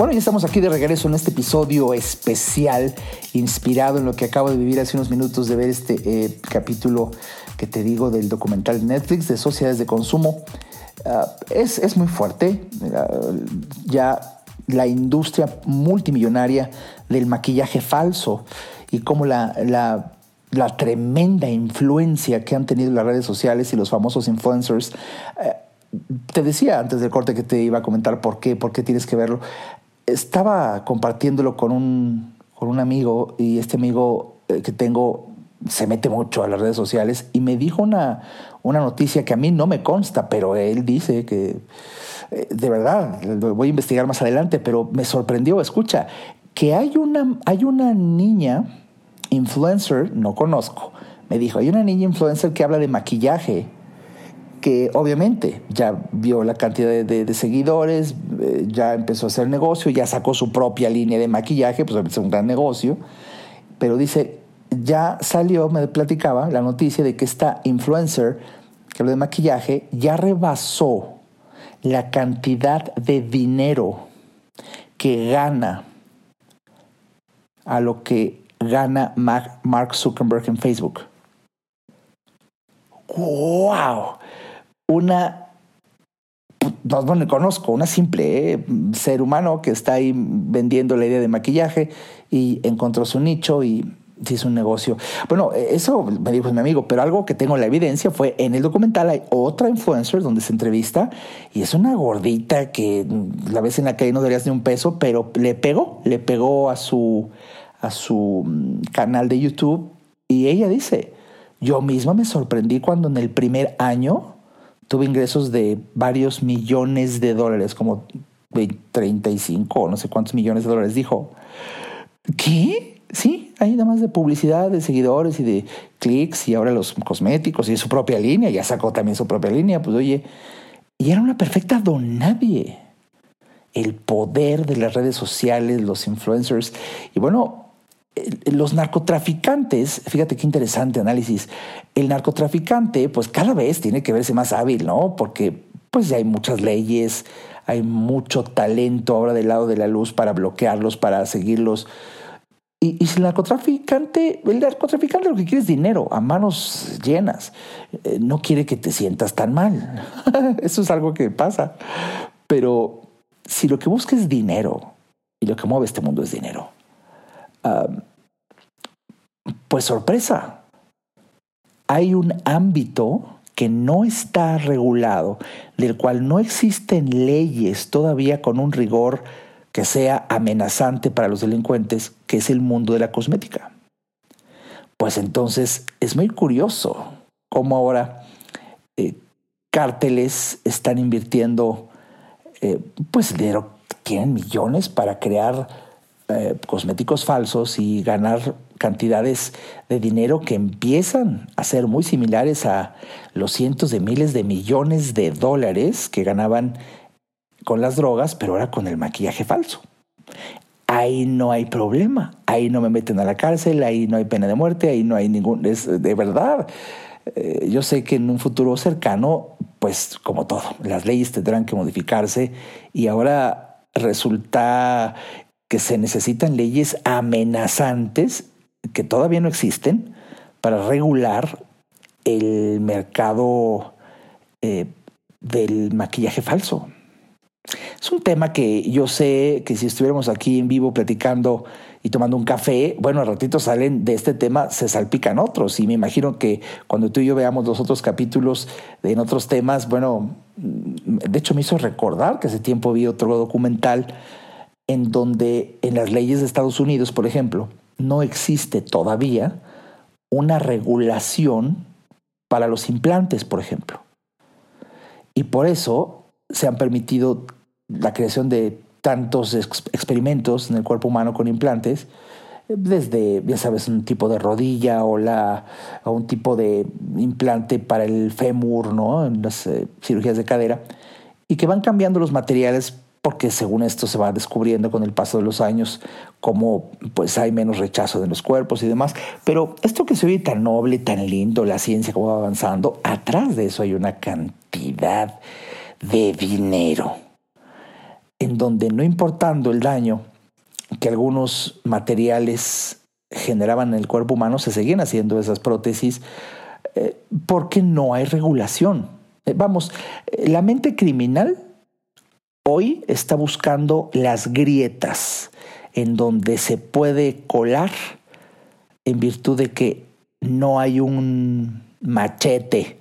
Bueno, 0.00 0.14
ya 0.14 0.20
estamos 0.20 0.44
aquí 0.44 0.60
de 0.60 0.70
regreso 0.70 1.08
en 1.08 1.14
este 1.14 1.30
episodio 1.30 1.92
especial, 1.92 2.94
inspirado 3.34 3.98
en 3.98 4.06
lo 4.06 4.16
que 4.16 4.24
acabo 4.24 4.48
de 4.48 4.56
vivir 4.56 4.80
hace 4.80 4.96
unos 4.96 5.10
minutos 5.10 5.46
de 5.46 5.56
ver 5.56 5.68
este 5.68 5.96
eh, 6.06 6.40
capítulo 6.40 7.10
que 7.58 7.66
te 7.66 7.82
digo 7.82 8.10
del 8.10 8.30
documental 8.30 8.86
Netflix 8.86 9.28
de 9.28 9.36
sociedades 9.36 9.78
de 9.78 9.84
consumo. 9.84 10.38
Ah, 11.04 11.26
es, 11.50 11.78
es, 11.78 11.98
muy 11.98 12.08
fuerte. 12.08 12.64
ya 13.84 14.18
la 14.68 14.86
industria 14.86 15.54
multimillonaria 15.66 16.70
del 17.10 17.26
maquillaje 17.26 17.82
falso 17.82 18.46
y 18.90 19.00
cómo 19.00 19.26
la, 19.26 19.52
la, 20.50 20.76
tremenda 20.78 21.50
influencia 21.50 22.42
que 22.42 22.56
han 22.56 22.64
tenido 22.64 22.90
las 22.90 23.04
redes 23.04 23.26
sociales 23.26 23.70
y 23.74 23.76
los 23.76 23.90
famosos 23.90 24.28
influencers. 24.28 24.92
Eh, 25.44 25.56
te 26.32 26.42
decía 26.42 26.78
antes 26.78 27.02
del 27.02 27.10
corte 27.10 27.34
que 27.34 27.42
te 27.42 27.60
iba 27.60 27.78
a 27.78 27.82
comentar 27.82 28.22
por 28.22 28.40
qué, 28.40 28.56
por 28.56 28.72
qué 28.72 28.82
tienes 28.82 29.04
que 29.04 29.16
verlo. 29.16 29.40
Estaba 30.10 30.84
compartiéndolo 30.84 31.56
con 31.56 31.72
un, 31.72 32.34
con 32.54 32.68
un 32.68 32.80
amigo 32.80 33.34
y 33.38 33.58
este 33.58 33.76
amigo 33.76 34.42
eh, 34.48 34.62
que 34.62 34.72
tengo 34.72 35.30
se 35.68 35.86
mete 35.86 36.08
mucho 36.08 36.42
a 36.42 36.48
las 36.48 36.60
redes 36.60 36.76
sociales 36.76 37.28
y 37.32 37.40
me 37.40 37.56
dijo 37.56 37.82
una, 37.82 38.22
una 38.62 38.80
noticia 38.80 39.24
que 39.24 39.34
a 39.34 39.36
mí 39.36 39.50
no 39.50 39.66
me 39.66 39.82
consta, 39.82 40.28
pero 40.28 40.56
él 40.56 40.86
dice 40.86 41.26
que, 41.26 41.60
eh, 42.30 42.48
de 42.50 42.70
verdad, 42.70 43.20
voy 43.38 43.68
a 43.68 43.70
investigar 43.70 44.06
más 44.06 44.22
adelante, 44.22 44.58
pero 44.58 44.88
me 44.92 45.04
sorprendió, 45.04 45.60
escucha, 45.60 46.06
que 46.54 46.74
hay 46.74 46.96
una, 46.96 47.38
hay 47.44 47.64
una 47.64 47.92
niña 47.92 48.64
influencer, 49.28 50.16
no 50.16 50.34
conozco, 50.34 50.92
me 51.28 51.38
dijo, 51.38 51.58
hay 51.58 51.68
una 51.68 51.84
niña 51.84 52.04
influencer 52.04 52.52
que 52.52 52.64
habla 52.64 52.78
de 52.78 52.88
maquillaje 52.88 53.66
que 54.60 54.90
obviamente 54.94 55.62
ya 55.68 56.02
vio 56.12 56.44
la 56.44 56.54
cantidad 56.54 57.04
de, 57.04 57.34
seguidores, 57.34 58.14
eh, 58.40 58.64
ya 58.68 58.94
empezó 58.94 59.26
a 59.26 59.28
hacer 59.28 59.48
negocio, 59.48 59.90
ya 59.90 60.06
sacó 60.06 60.34
su 60.34 60.52
propia 60.52 60.90
línea 60.90 61.18
de 61.18 61.28
maquillaje, 61.28 61.84
pues 61.84 62.04
es 62.06 62.18
un 62.18 62.30
gran 62.30 62.46
negocio, 62.46 62.98
pero 63.78 63.96
dice, 63.96 64.38
ya 64.70 65.18
salió, 65.20 65.68
me 65.68 65.88
platicaba 65.88 66.50
la 66.50 66.60
noticia 66.60 67.02
de 67.02 67.16
que 67.16 67.24
esta 67.24 67.60
influencer 67.64 68.38
que 68.88 69.02
habla 69.02 69.10
de 69.10 69.16
maquillaje 69.16 69.88
ya 69.92 70.16
rebasó 70.16 71.14
la 71.82 72.10
cantidad 72.10 72.94
de 72.94 73.22
dinero 73.22 74.08
que 74.98 75.30
gana 75.30 75.84
a 77.64 77.80
lo 77.80 78.02
que 78.02 78.44
gana 78.58 79.14
Mark 79.16 79.94
Zuckerberg 79.94 80.48
en 80.48 80.58
Facebook. 80.58 81.00
¡Wow! 83.16 84.19
Una, 84.90 85.46
no, 86.82 87.14
le 87.14 87.26
conozco, 87.26 87.72
una 87.72 87.86
simple 87.86 88.52
eh, 88.52 88.64
ser 88.92 89.22
humano 89.22 89.62
que 89.62 89.70
está 89.70 89.94
ahí 89.94 90.12
vendiendo 90.14 90.96
la 90.96 91.06
idea 91.06 91.20
de 91.20 91.28
maquillaje 91.28 91.90
y 92.28 92.60
encontró 92.64 93.04
su 93.04 93.20
nicho 93.20 93.62
y 93.62 93.84
hizo 94.28 94.48
un 94.48 94.54
negocio. 94.54 94.98
Bueno, 95.28 95.52
eso 95.52 96.02
me 96.02 96.32
dijo 96.32 96.52
mi 96.52 96.60
amigo, 96.60 96.88
pero 96.88 97.02
algo 97.02 97.24
que 97.24 97.34
tengo 97.34 97.56
la 97.56 97.66
evidencia 97.66 98.10
fue 98.10 98.34
en 98.38 98.54
el 98.54 98.62
documental 98.62 99.08
hay 99.08 99.22
otra 99.30 99.68
influencer 99.68 100.22
donde 100.22 100.40
se 100.40 100.52
entrevista 100.52 101.10
y 101.54 101.62
es 101.62 101.72
una 101.72 101.94
gordita 101.94 102.72
que 102.72 103.06
la 103.50 103.60
ves 103.60 103.78
en 103.78 103.86
la 103.86 103.96
calle 103.96 104.12
no 104.12 104.20
darías 104.20 104.44
ni 104.44 104.50
un 104.50 104.60
peso, 104.60 104.98
pero 104.98 105.30
le 105.34 105.54
pegó, 105.54 106.02
le 106.04 106.18
pegó 106.18 106.68
a 106.68 106.76
su, 106.76 107.30
a 107.80 107.90
su 107.90 108.42
mm, 108.44 108.82
canal 108.92 109.28
de 109.28 109.38
YouTube 109.38 109.90
y 110.28 110.48
ella 110.48 110.68
dice, 110.68 111.14
yo 111.60 111.80
misma 111.80 112.12
me 112.12 112.24
sorprendí 112.24 112.80
cuando 112.80 113.08
en 113.08 113.16
el 113.16 113.30
primer 113.30 113.76
año 113.78 114.39
tuve 114.90 115.04
ingresos 115.04 115.52
de 115.52 115.78
varios 115.94 116.42
millones 116.42 117.20
de 117.20 117.32
dólares, 117.34 117.76
como 117.76 118.06
35 118.90 119.80
o 119.80 119.88
no 119.88 119.96
sé 119.96 120.08
cuántos 120.08 120.34
millones 120.34 120.64
de 120.64 120.70
dólares. 120.70 120.96
Dijo, 120.96 121.30
¿qué? 122.36 123.00
Sí, 123.12 123.54
hay 123.60 123.70
nada 123.70 123.84
más 123.84 124.00
de 124.00 124.08
publicidad, 124.08 124.68
de 124.68 124.80
seguidores 124.80 125.38
y 125.38 125.44
de 125.44 125.64
clics 126.00 126.48
y 126.48 126.56
ahora 126.56 126.72
los 126.72 126.94
cosméticos 126.94 127.68
y 127.68 127.76
su 127.76 127.88
propia 127.88 128.18
línea, 128.18 128.50
ya 128.50 128.64
sacó 128.64 128.92
también 128.92 129.14
su 129.14 129.28
propia 129.28 129.52
línea, 129.52 129.80
pues 129.80 129.94
oye, 129.94 130.24
y 130.98 131.12
era 131.12 131.20
una 131.20 131.38
perfecta 131.38 131.78
don 131.78 132.18
nadie. 132.18 132.80
El 133.72 133.94
poder 133.94 134.66
de 134.66 134.74
las 134.74 134.94
redes 134.94 135.14
sociales, 135.14 135.82
los 135.82 136.08
influencers. 136.08 136.72
Y 137.14 137.20
bueno, 137.20 137.70
los 138.44 138.74
narcotraficantes, 138.74 140.02
fíjate 140.06 140.36
qué 140.36 140.46
interesante 140.46 140.98
análisis, 140.98 141.48
el 141.94 142.08
narcotraficante 142.08 143.08
pues 143.08 143.28
cada 143.28 143.54
vez 143.54 143.80
tiene 143.80 144.02
que 144.02 144.12
verse 144.12 144.34
más 144.34 144.52
hábil, 144.52 144.86
¿no? 144.86 145.16
Porque 145.16 145.64
pues 145.90 146.08
ya 146.08 146.16
hay 146.16 146.24
muchas 146.24 146.60
leyes, 146.60 147.24
hay 147.66 147.82
mucho 147.82 148.44
talento 148.44 149.14
ahora 149.16 149.32
del 149.32 149.48
lado 149.48 149.66
de 149.66 149.76
la 149.76 149.86
luz 149.86 150.12
para 150.12 150.32
bloquearlos, 150.32 150.96
para 150.96 151.24
seguirlos. 151.26 151.86
Y, 152.82 153.06
si 153.06 153.16
el 153.16 153.24
narcotraficante, 153.24 154.40
el 154.44 154.58
narcotraficante 154.58 155.28
lo 155.28 155.36
que 155.36 155.44
quiere 155.44 155.58
es 155.58 155.66
dinero 155.66 156.08
a 156.10 156.20
manos 156.20 156.98
llenas, 157.04 157.52
eh, 158.04 158.18
no 158.20 158.40
quiere 158.40 158.64
que 158.64 158.76
te 158.76 158.90
sientas 158.90 159.34
tan 159.34 159.52
mal. 159.52 160.06
Eso 160.62 160.80
es 160.80 160.90
algo 160.90 161.12
que 161.12 161.30
pasa. 161.30 161.74
Pero 162.46 163.02
si 163.44 163.68
lo 163.68 163.78
que 163.78 163.90
busca 163.90 164.16
es 164.16 164.28
dinero 164.28 164.94
y 165.42 165.46
lo 165.46 165.56
que 165.56 165.66
mueve 165.66 165.84
este 165.84 166.00
mundo 166.00 166.22
es 166.22 166.32
dinero, 166.32 166.70
pues 169.68 169.84
sorpresa, 169.84 170.59
hay 171.90 172.14
un 172.14 172.34
ámbito 172.44 173.40
que 173.56 173.68
no 173.68 174.04
está 174.04 174.58
regulado, 174.58 175.38
del 175.76 175.96
cual 175.96 176.28
no 176.28 176.38
existen 176.38 177.26
leyes 177.26 177.90
todavía 177.90 178.40
con 178.40 178.60
un 178.60 178.70
rigor 178.70 179.24
que 179.72 179.84
sea 179.84 180.24
amenazante 180.28 181.10
para 181.10 181.26
los 181.26 181.40
delincuentes, 181.40 182.12
que 182.28 182.36
es 182.36 182.48
el 182.48 182.60
mundo 182.60 182.92
de 182.92 183.00
la 183.00 183.10
cosmética. 183.10 183.72
Pues 184.96 185.18
entonces 185.18 185.84
es 185.98 186.14
muy 186.14 186.28
curioso 186.28 187.12
cómo 187.48 187.76
ahora 187.76 188.22
eh, 188.96 189.14
cárteles 189.72 190.60
están 190.62 190.96
invirtiendo 190.96 191.88
eh, 192.60 192.78
pues 193.10 193.36
dinero, 193.36 193.70
tienen 194.04 194.32
millones 194.32 194.88
para 194.88 195.18
crear 195.18 195.66
eh, 196.30 196.56
cosméticos 196.66 197.24
falsos 197.24 197.78
y 197.78 198.02
ganar 198.02 198.54
cantidades 198.78 199.52
de 199.88 200.00
dinero 200.00 200.40
que 200.40 200.54
empiezan 200.54 201.48
a 201.56 201.64
ser 201.64 201.86
muy 201.86 202.02
similares 202.02 202.64
a 202.64 202.94
los 203.34 203.52
cientos 203.52 203.90
de 203.90 204.00
miles 204.00 204.32
de 204.32 204.44
millones 204.44 205.14
de 205.14 205.30
dólares 205.30 206.08
que 206.08 206.24
ganaban 206.24 206.78
con 207.64 207.80
las 207.80 207.96
drogas, 207.96 208.34
pero 208.34 208.54
ahora 208.54 208.70
con 208.70 208.86
el 208.86 208.96
maquillaje 208.96 209.44
falso. 209.44 209.82
Ahí 210.86 211.26
no 211.26 211.52
hay 211.52 211.66
problema, 211.66 212.32
ahí 212.46 212.70
no 212.70 212.80
me 212.80 212.88
meten 212.88 213.20
a 213.20 213.24
la 213.24 213.36
cárcel, 213.36 213.82
ahí 213.82 214.06
no 214.06 214.16
hay 214.16 214.24
pena 214.24 214.46
de 214.46 214.54
muerte, 214.54 214.88
ahí 214.88 215.04
no 215.04 215.14
hay 215.14 215.28
ningún... 215.28 215.64
Es 215.66 215.86
de 215.86 216.14
verdad. 216.14 216.66
Eh, 217.36 217.68
yo 217.70 217.82
sé 217.82 218.02
que 218.02 218.16
en 218.16 218.28
un 218.30 218.38
futuro 218.38 218.76
cercano, 218.76 219.56
pues 219.78 220.18
como 220.22 220.46
todo, 220.46 220.62
las 220.82 221.06
leyes 221.06 221.32
tendrán 221.32 221.64
que 221.64 221.76
modificarse 221.76 222.52
y 222.92 223.06
ahora 223.06 223.84
resulta 223.94 225.14
que 225.70 225.78
se 225.78 225.98
necesitan 225.98 226.56
leyes 226.56 226.96
amenazantes 227.04 228.50
que 228.92 229.04
todavía 229.04 229.40
no 229.40 229.46
existen 229.46 230.16
para 230.60 230.88
regular 230.88 231.64
el 232.24 232.80
mercado 232.80 233.94
eh, 234.62 234.86
del 235.40 235.94
maquillaje 235.94 236.42
falso. 236.42 236.88
Es 238.02 238.10
un 238.10 238.20
tema 238.20 238.52
que 238.52 238.82
yo 238.90 239.06
sé 239.06 239.62
que 239.64 239.76
si 239.76 239.86
estuviéramos 239.86 240.28
aquí 240.28 240.58
en 240.58 240.66
vivo 240.66 240.92
platicando 240.92 241.66
y 242.02 242.10
tomando 242.10 242.36
un 242.36 242.44
café, 242.44 242.96
bueno, 242.98 243.20
al 243.20 243.28
ratito 243.28 243.60
salen 243.60 244.04
de 244.04 244.14
este 244.14 244.34
tema, 244.34 244.70
se 244.70 244.88
salpican 244.88 245.38
otros. 245.38 245.78
Y 245.78 245.86
me 245.86 245.92
imagino 245.92 246.36
que 246.36 246.62
cuando 246.88 247.12
tú 247.12 247.20
y 247.20 247.26
yo 247.26 247.36
veamos 247.36 247.64
los 247.64 247.78
otros 247.78 248.02
capítulos 248.02 248.66
en 249.04 249.20
otros 249.20 249.46
temas, 249.46 249.88
bueno, 249.88 250.34
de 250.56 251.38
hecho 251.38 251.54
me 251.54 251.60
hizo 251.60 251.78
recordar 251.78 252.40
que 252.40 252.48
hace 252.48 252.58
tiempo 252.58 252.92
vi 252.92 253.06
otro 253.06 253.38
documental 253.38 254.08
en 254.90 255.12
donde 255.12 255.78
en 255.82 255.94
las 255.94 256.10
leyes 256.10 256.40
de 256.40 256.46
Estados 256.46 256.80
Unidos, 256.80 257.12
por 257.12 257.24
ejemplo, 257.24 257.68
no 257.96 258.22
existe 258.22 258.82
todavía 258.82 259.60
una 260.32 260.58
regulación 260.58 261.86
para 262.48 262.66
los 262.66 262.88
implantes, 262.88 263.44
por 263.44 263.60
ejemplo. 263.60 264.00
Y 265.32 265.44
por 265.44 265.68
eso 265.68 266.24
se 266.48 266.66
han 266.66 266.76
permitido 266.76 267.46
la 267.86 268.12
creación 268.12 268.48
de 268.48 268.80
tantos 269.00 269.54
experimentos 269.54 270.70
en 270.70 270.78
el 270.78 270.82
cuerpo 270.82 271.06
humano 271.06 271.34
con 271.34 271.46
implantes, 271.46 272.08
desde, 272.66 273.44
ya 273.46 273.58
sabes, 273.58 273.86
un 273.86 274.04
tipo 274.04 274.28
de 274.28 274.40
rodilla 274.40 275.04
o, 275.04 275.18
la, 275.18 275.66
o 276.02 276.10
un 276.10 276.26
tipo 276.26 276.56
de 276.56 276.84
implante 277.16 277.78
para 277.78 278.04
el 278.04 278.32
fémur, 278.32 278.92
¿no? 278.92 279.24
En 279.24 279.40
las 279.40 279.68
eh, 279.68 279.86
cirugías 280.02 280.36
de 280.36 280.44
cadera, 280.44 280.82
y 281.46 281.54
que 281.54 281.68
van 281.68 281.80
cambiando 281.80 282.18
los 282.18 282.32
materiales 282.32 282.98
porque 283.22 283.50
según 283.50 283.82
esto 283.82 284.06
se 284.06 284.16
va 284.16 284.32
descubriendo 284.32 284.90
con 284.90 285.02
el 285.02 285.12
paso 285.12 285.38
de 285.38 285.44
los 285.44 285.60
años 285.60 286.00
cómo 286.40 286.90
pues 287.12 287.36
hay 287.36 287.52
menos 287.52 287.78
rechazo 287.78 288.20
de 288.20 288.26
los 288.26 288.42
cuerpos 288.42 288.82
y 288.82 288.88
demás. 288.88 289.14
Pero 289.44 289.74
esto 289.82 290.06
que 290.06 290.16
se 290.16 290.26
oye 290.26 290.38
tan 290.38 290.62
noble, 290.62 290.98
tan 290.98 291.26
lindo, 291.26 291.64
la 291.64 291.78
ciencia 291.78 292.14
como 292.14 292.28
va 292.28 292.36
avanzando, 292.36 293.00
atrás 293.04 293.56
de 293.56 293.66
eso 293.66 293.82
hay 293.82 293.92
una 293.94 294.16
cantidad 294.16 295.38
de 296.00 296.32
dinero. 296.32 297.16
en 298.38 298.56
donde 298.56 298.88
no 298.88 299.02
importando 299.02 299.70
el 299.70 299.80
daño 299.80 300.22
que 300.98 301.10
algunos 301.10 301.78
materiales 301.84 303.02
generaban 303.30 303.88
en 303.88 304.00
el 304.00 304.08
cuerpo 304.08 304.32
humano, 304.32 304.58
se 304.58 304.72
seguían 304.72 305.00
haciendo 305.00 305.38
esas 305.38 305.60
prótesis 305.60 306.22
eh, 306.94 307.20
porque 307.44 307.82
no 307.82 308.14
hay 308.14 308.24
regulación. 308.24 309.08
Eh, 309.44 309.52
vamos, 309.54 309.92
la 310.38 310.62
mente 310.62 310.96
criminal 310.96 311.58
hoy 312.70 313.04
está 313.08 313.34
buscando 313.34 314.10
las 314.12 314.52
grietas 314.52 315.50
en 315.92 316.16
donde 316.16 316.56
se 316.56 316.78
puede 316.78 317.42
colar 317.46 317.90
en 319.04 319.18
virtud 319.18 319.58
de 319.58 319.72
que 319.72 320.04
no 320.40 320.78
hay 320.78 321.00
un 321.00 321.82
machete 322.00 322.98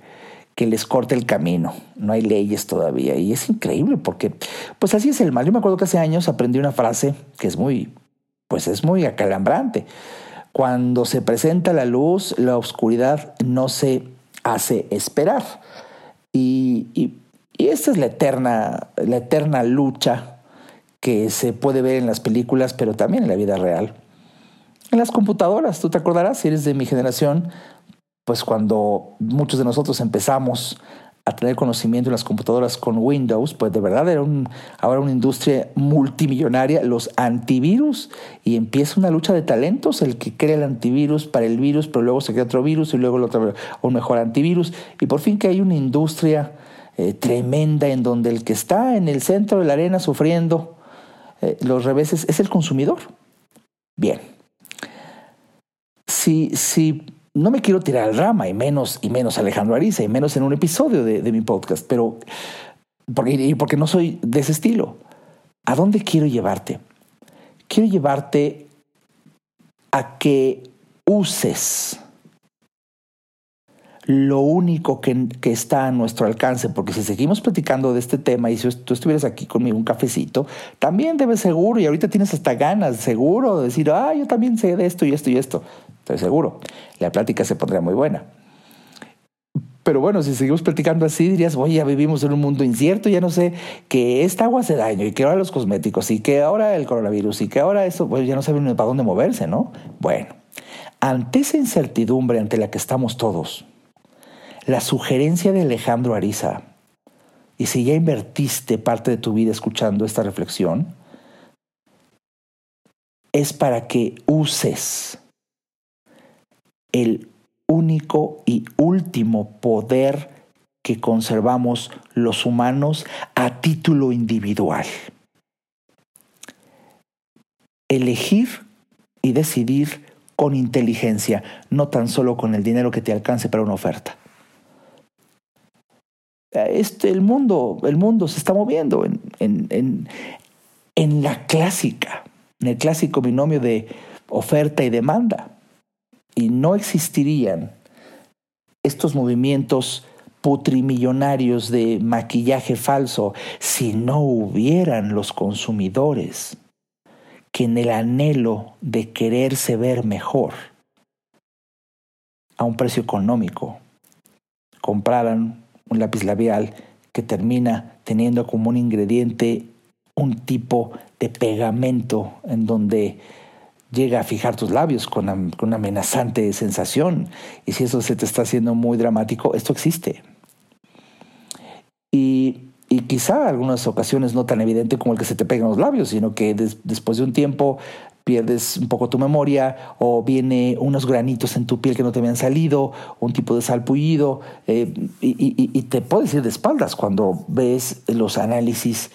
que 0.55 0.65
les 0.65 0.86
corte 0.86 1.13
el 1.13 1.25
camino. 1.25 1.73
No 1.95 2.13
hay 2.13 2.21
leyes 2.21 2.65
todavía. 2.65 3.15
Y 3.15 3.32
es 3.32 3.47
increíble 3.49 3.97
porque, 3.97 4.34
pues 4.79 4.93
así 4.95 5.10
es 5.10 5.21
el 5.21 5.32
mal. 5.32 5.45
Yo 5.45 5.51
me 5.51 5.60
acuerdo 5.60 5.77
que 5.77 5.86
hace 5.86 5.99
años 5.99 6.27
aprendí 6.27 6.58
una 6.58 6.71
frase 6.71 7.13
que 7.38 7.47
es 7.47 7.55
muy, 7.55 7.93
pues 8.47 8.67
es 8.67 8.84
muy 8.84 9.05
acalambrante. 9.05 9.86
Cuando 10.51 11.05
se 11.05 11.21
presenta 11.21 11.73
la 11.73 11.86
luz, 11.86 12.34
la 12.39 12.58
oscuridad 12.58 13.36
no 13.45 13.69
se 13.69 14.03
hace 14.43 14.88
esperar. 14.89 15.43
Y, 16.34 16.88
y, 16.93 17.13
esta 17.67 17.91
es 17.91 17.98
la 17.98 18.08
eterna, 18.08 18.89
la 18.95 19.17
eterna 19.17 19.63
lucha 19.63 20.38
que 21.00 21.30
se 21.30 21.54
puede 21.54 21.82
ver 21.82 21.95
en 21.95 22.08
las 22.08 22.19
películas, 22.19 22.74
pero 22.74 22.93
también 22.93 23.24
en 23.24 23.30
la 23.30 23.36
vida 23.36 23.58
real. 23.58 23.95
En 24.91 25.00
las 25.00 25.12
computadoras, 25.12 25.80
tú 25.80 25.89
te 25.89 25.98
acordarás, 25.98 26.39
si 26.39 26.48
eres 26.48 26.63
de 26.63 26.74
mi 26.74 26.86
generación, 26.86 27.50
pues 28.26 28.43
cuando 28.43 29.15
muchos 29.19 29.60
de 29.60 29.65
nosotros 29.65 30.00
empezamos 30.02 30.80
a 31.26 31.36
tener 31.36 31.56
conocimiento 31.56 32.10
en 32.10 32.13
las 32.13 32.24
computadoras 32.24 32.78
con 32.78 32.98
Windows, 32.98 33.54
pues 33.54 33.72
de 33.72 33.80
verdad 33.80 34.10
era 34.10 34.24
un, 34.24 34.50
ahora 34.80 35.00
una 35.00 35.12
industria 35.12 35.69
multimillonaria, 35.76 36.82
los 36.82 37.12
antivirus, 37.17 38.10
y 38.43 38.56
empieza 38.56 39.00
una 39.00 39.12
lucha 39.12 39.34
de 39.34 39.43
talentos, 39.43 40.02
el 40.02 40.17
que 40.17 40.36
crea 40.36 40.56
el 40.56 40.63
antivirus 40.63 41.28
para 41.28 41.45
el 41.45 41.60
virus, 41.60 41.88
pero 41.88 42.02
luego 42.02 42.22
se 42.22 42.34
crea 42.34 42.45
otro 42.45 42.63
virus 42.63 42.93
y 42.93 42.98
luego 42.98 43.17
el 43.17 43.24
otro, 43.24 43.54
un 43.82 43.93
mejor 43.93 44.17
antivirus, 44.17 44.74
y 45.00 45.06
por 45.06 45.19
fin 45.19 45.38
que 45.38 45.50
hay 45.50 45.62
una 45.62 45.76
industria 45.76 46.54
eh, 47.00 47.14
tremenda 47.14 47.88
en 47.88 48.04
donde 48.04 48.30
el 48.30 48.44
que 48.44 48.52
está 48.52 48.98
en 48.98 49.08
el 49.08 49.22
centro 49.22 49.60
de 49.60 49.66
la 49.66 49.72
arena 49.72 50.00
sufriendo 50.00 50.76
eh, 51.40 51.56
los 51.62 51.86
reveses 51.86 52.26
es 52.28 52.42
el 52.42 52.50
consumidor. 52.50 52.98
Bien. 53.98 54.20
Si, 56.06 56.50
si 56.58 57.06
no 57.34 57.52
me 57.52 57.62
quiero 57.62 57.80
tirar 57.80 58.10
al 58.10 58.18
rama, 58.18 58.50
y 58.50 58.54
menos, 58.54 59.00
y 59.02 59.10
menos 59.10 59.38
Alejandro 59.38 59.76
Ariza, 59.76 60.04
y 60.04 60.10
menos 60.10 60.36
en 60.36 60.44
un 60.44 60.52
episodio 60.52 61.06
de, 61.06 61.32
mi 61.32 61.40
podcast, 61.40 61.88
pero 61.88 62.18
porque, 63.14 63.56
porque 63.58 63.78
no 63.78 63.88
soy 63.88 64.20
de 64.22 64.42
ese 64.42 64.52
estilo. 64.52 64.98
¿A 65.66 65.76
dónde 65.76 66.04
quiero 66.04 66.28
llevarte? 66.28 66.82
Quiero 67.70 67.90
llevarte 67.90 68.68
a 69.92 70.18
que 70.18 70.70
uses 71.06 72.02
lo 74.10 74.39
único 74.39 75.02
que, 75.02 75.28
que, 75.39 75.52
está 75.52 75.86
a 75.86 75.91
nuestro 75.91 76.26
alcance, 76.26 76.69
porque 76.69 76.93
si 76.93 77.04
seguimos 77.04 77.41
platicando 77.41 77.93
de 77.93 78.00
este 78.00 78.17
tema 78.17 78.50
y 78.50 78.58
si 78.58 78.67
tú 78.69 78.95
estuvieras 78.95 79.24
aquí 79.24 79.45
conmigo 79.45 79.78
un 79.78 79.84
cafecito, 79.84 80.48
también 80.80 81.15
debes 81.17 81.41
seguro, 81.41 81.80
y 81.80 81.86
ahorita 81.86 82.08
tienes 82.08 82.34
hasta 82.34 82.56
ganas, 82.56 82.98
seguro, 82.98 83.60
de 83.60 83.65
decir, 83.65 83.91
ah, 83.91 84.15
yo 84.15 84.26
también 84.26 84.58
sé 84.58 84.76
de 84.76 84.88
esto 84.88 85.06
y 85.06 85.13
esto 85.13 85.30
y 85.30 85.38
esto. 85.38 85.62
Estoy 86.00 86.17
seguro, 86.17 86.60
la 86.98 87.12
plática 87.12 87.45
se 87.45 87.56
pondría 87.56 87.82
muy 87.82 87.93
buena. 87.93 88.24
Pero 89.84 90.00
bueno, 90.00 90.24
si 90.24 90.34
seguimos 90.34 90.63
platicando 90.63 91.06
así, 91.06 91.30
dirías, 91.30 91.56
oye, 91.56 91.76
ya 91.76 91.84
vivimos 91.84 92.24
en 92.24 92.34
un 92.34 92.41
mundo 92.41 92.63
incierto, 92.63 93.10
ya 93.10 93.22
no 93.22 93.30
sé 93.30 93.54
que 93.89 94.24
esta 94.24 94.45
agua 94.45 94.62
hace 94.62 94.76
daño 94.76 95.06
y 95.06 95.12
que 95.12 95.24
ahora 95.24 95.36
los 95.36 95.52
cosméticos 95.52 96.10
y 96.10 96.19
que 96.22 96.41
ahora 96.41 96.76
el 96.76 96.88
coronavirus 96.88 97.41
y 97.41 97.48
que 97.48 97.60
ahora 97.60 97.86
eso, 97.86 98.10
pues 98.10 98.28
ya 98.28 98.34
no 98.34 98.41
saben 98.41 98.76
para 98.76 98.88
dónde 98.88 99.04
moverse, 99.04 99.45
¿no? 99.45 99.72
Bueno, 100.00 100.30
ante 101.00 101.41
esa 101.41 101.58
incertidumbre 101.58 102.39
ante 102.39 102.58
la 102.58 102.72
que 102.72 102.80
estamos 102.80 103.15
todos, 103.15 103.65
la 104.69 104.82
sugerencia 104.82 105.51
de 105.51 105.63
Alejandro 105.63 106.13
Ariza, 106.13 106.62
y 107.58 107.65
si 107.65 107.84
ya 107.86 107.95
invertiste 107.95 108.77
parte 108.77 109.10
de 109.10 109.17
tu 109.17 109.34
vida 109.34 109.51
escuchando 109.51 110.05
esta 110.05 110.21
reflexión, 110.21 110.93
es 113.32 113.51
para 113.51 113.88
que 113.88 114.13
uses 114.27 115.17
el 116.91 117.29
único 117.67 118.43
y 118.45 118.65
último 118.77 119.58
poder 119.60 120.29
que 120.84 120.99
conservamos 120.99 121.89
los 122.13 122.45
humanos 122.45 123.08
a 123.34 123.62
título 123.62 124.12
individual. 124.12 124.86
Elegir 127.89 128.49
y 129.23 129.32
decidir 129.32 130.05
con 130.36 130.55
inteligencia, 130.55 131.43
no 131.71 131.88
tan 131.88 132.08
solo 132.08 132.38
con 132.38 132.53
el 132.53 132.63
dinero 132.63 132.91
que 132.91 133.01
te 133.01 133.12
alcance 133.12 133.49
para 133.49 133.63
una 133.63 133.73
oferta. 133.73 134.15
Este, 136.52 137.10
el, 137.10 137.22
mundo, 137.22 137.78
el 137.84 137.96
mundo 137.96 138.28
se 138.28 138.38
está 138.38 138.54
moviendo 138.54 139.06
en, 139.06 139.20
en, 139.40 140.08
en 140.96 141.24
la 141.24 141.46
clásica, 141.46 142.24
en 142.60 142.70
el 142.70 142.78
clásico 142.78 143.22
binomio 143.22 143.60
de 143.60 143.88
oferta 144.30 144.84
y 144.84 144.90
demanda. 144.90 145.52
Y 146.36 146.50
no 146.50 146.76
existirían 146.76 147.72
estos 148.84 149.14
movimientos 149.14 150.06
putrimillonarios 150.42 151.70
de 151.70 152.00
maquillaje 152.02 152.76
falso 152.76 153.34
si 153.60 153.94
no 153.94 154.22
hubieran 154.22 155.14
los 155.14 155.34
consumidores 155.34 156.58
que 157.52 157.66
en 157.66 157.78
el 157.78 157.90
anhelo 157.90 158.74
de 158.82 159.12
quererse 159.12 159.76
ver 159.76 160.06
mejor 160.06 160.54
a 162.58 162.64
un 162.64 162.78
precio 162.78 163.04
económico 163.04 163.80
compraran 164.82 165.64
un 165.89 165.99
lápiz 165.99 166.23
labial 166.23 166.73
que 167.12 167.23
termina 167.23 167.97
teniendo 168.04 168.47
como 168.47 168.69
un 168.69 168.78
ingrediente 168.78 169.65
un 170.15 170.36
tipo 170.36 170.91
de 171.19 171.30
pegamento 171.30 172.34
en 172.43 172.65
donde 172.65 173.19
llega 173.91 174.19
a 174.19 174.23
fijar 174.23 174.56
tus 174.56 174.69
labios 174.69 175.08
con 175.08 175.30
una, 175.62 175.75
amenazante 175.75 176.52
sensación. 176.54 177.28
Y 177.65 177.71
si 177.71 177.86
eso 177.86 178.02
se 178.02 178.15
te 178.15 178.25
está 178.25 178.43
haciendo 178.43 178.75
muy 178.75 178.97
dramático, 178.97 179.56
esto 179.56 179.73
existe. 179.73 180.21
Y, 182.12 182.69
y 182.89 183.02
quizá 183.02 183.47
algunas 183.47 183.88
ocasiones 183.88 184.34
no 184.34 184.45
tan 184.45 184.62
evidente 184.62 184.97
como 184.97 185.13
el 185.13 185.19
que 185.19 185.25
se 185.25 185.36
te 185.36 185.45
pegan 185.45 185.69
los 185.69 185.78
labios, 185.78 186.10
sino 186.10 186.36
que 186.36 186.54
después 186.54 187.17
de 187.17 187.23
un 187.23 187.34
tiempo 187.34 187.78
pierdes 188.30 188.78
un 188.78 188.88
poco 188.88 189.10
tu 189.10 189.18
memoria 189.18 189.96
o 189.98 190.22
viene 190.22 190.78
unos 190.80 191.08
granitos 191.08 191.56
en 191.56 191.65
tu 191.65 191.82
piel 191.82 191.98
que 191.98 192.04
no 192.04 192.12
te 192.12 192.20
habían 192.20 192.36
salido, 192.36 192.92
un 193.20 193.34
tipo 193.34 193.56
de 193.56 193.63
salpullido, 193.63 194.42
eh, 194.68 194.94
y, 195.20 195.82
te 195.89 196.02
puedes 196.02 196.32
ir 196.36 196.44
de 196.44 196.50
espaldas 196.50 196.96
cuando 196.96 197.44
ves 197.48 198.04
los 198.06 198.38
análisis 198.38 199.10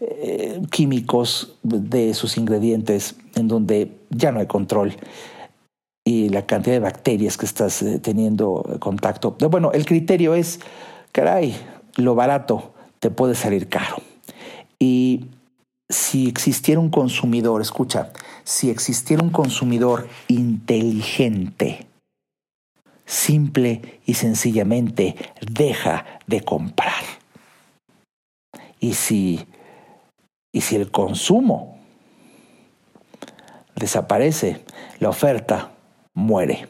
eh, 0.00 0.60
químicos 0.72 1.58
de 1.62 2.12
sus 2.12 2.38
ingredientes 2.38 3.14
en 3.36 3.46
donde 3.46 3.92
ya 4.10 4.32
no 4.32 4.40
hay 4.40 4.48
control 4.48 4.96
y 6.04 6.30
la 6.30 6.44
cantidad 6.44 6.74
de 6.74 6.80
bacterias 6.80 7.36
que 7.36 7.46
estás 7.46 7.82
eh, 7.82 8.00
teniendo 8.00 8.64
contacto. 8.80 9.36
Bueno, 9.48 9.70
el 9.70 9.84
criterio 9.84 10.34
es, 10.34 10.58
caray, 11.12 11.54
lo 11.94 12.16
barato 12.16 12.72
te 12.98 13.10
puede 13.10 13.36
salir 13.36 13.68
caro. 13.68 13.98
Y 14.80 15.26
si 15.88 16.28
existiera 16.28 16.80
un 16.80 16.90
consumidor, 16.90 17.60
escucha, 17.60 18.12
si 18.44 18.70
existiera 18.70 19.22
un 19.22 19.30
consumidor 19.30 20.08
inteligente, 20.28 21.86
simple 23.04 24.00
y 24.04 24.14
sencillamente 24.14 25.16
deja 25.40 26.04
de 26.26 26.40
comprar. 26.42 27.04
Y 28.80 28.94
si, 28.94 29.46
y 30.52 30.60
si 30.60 30.76
el 30.76 30.90
consumo 30.90 31.78
desaparece, 33.76 34.64
la 34.98 35.10
oferta 35.10 35.72
muere. 36.14 36.68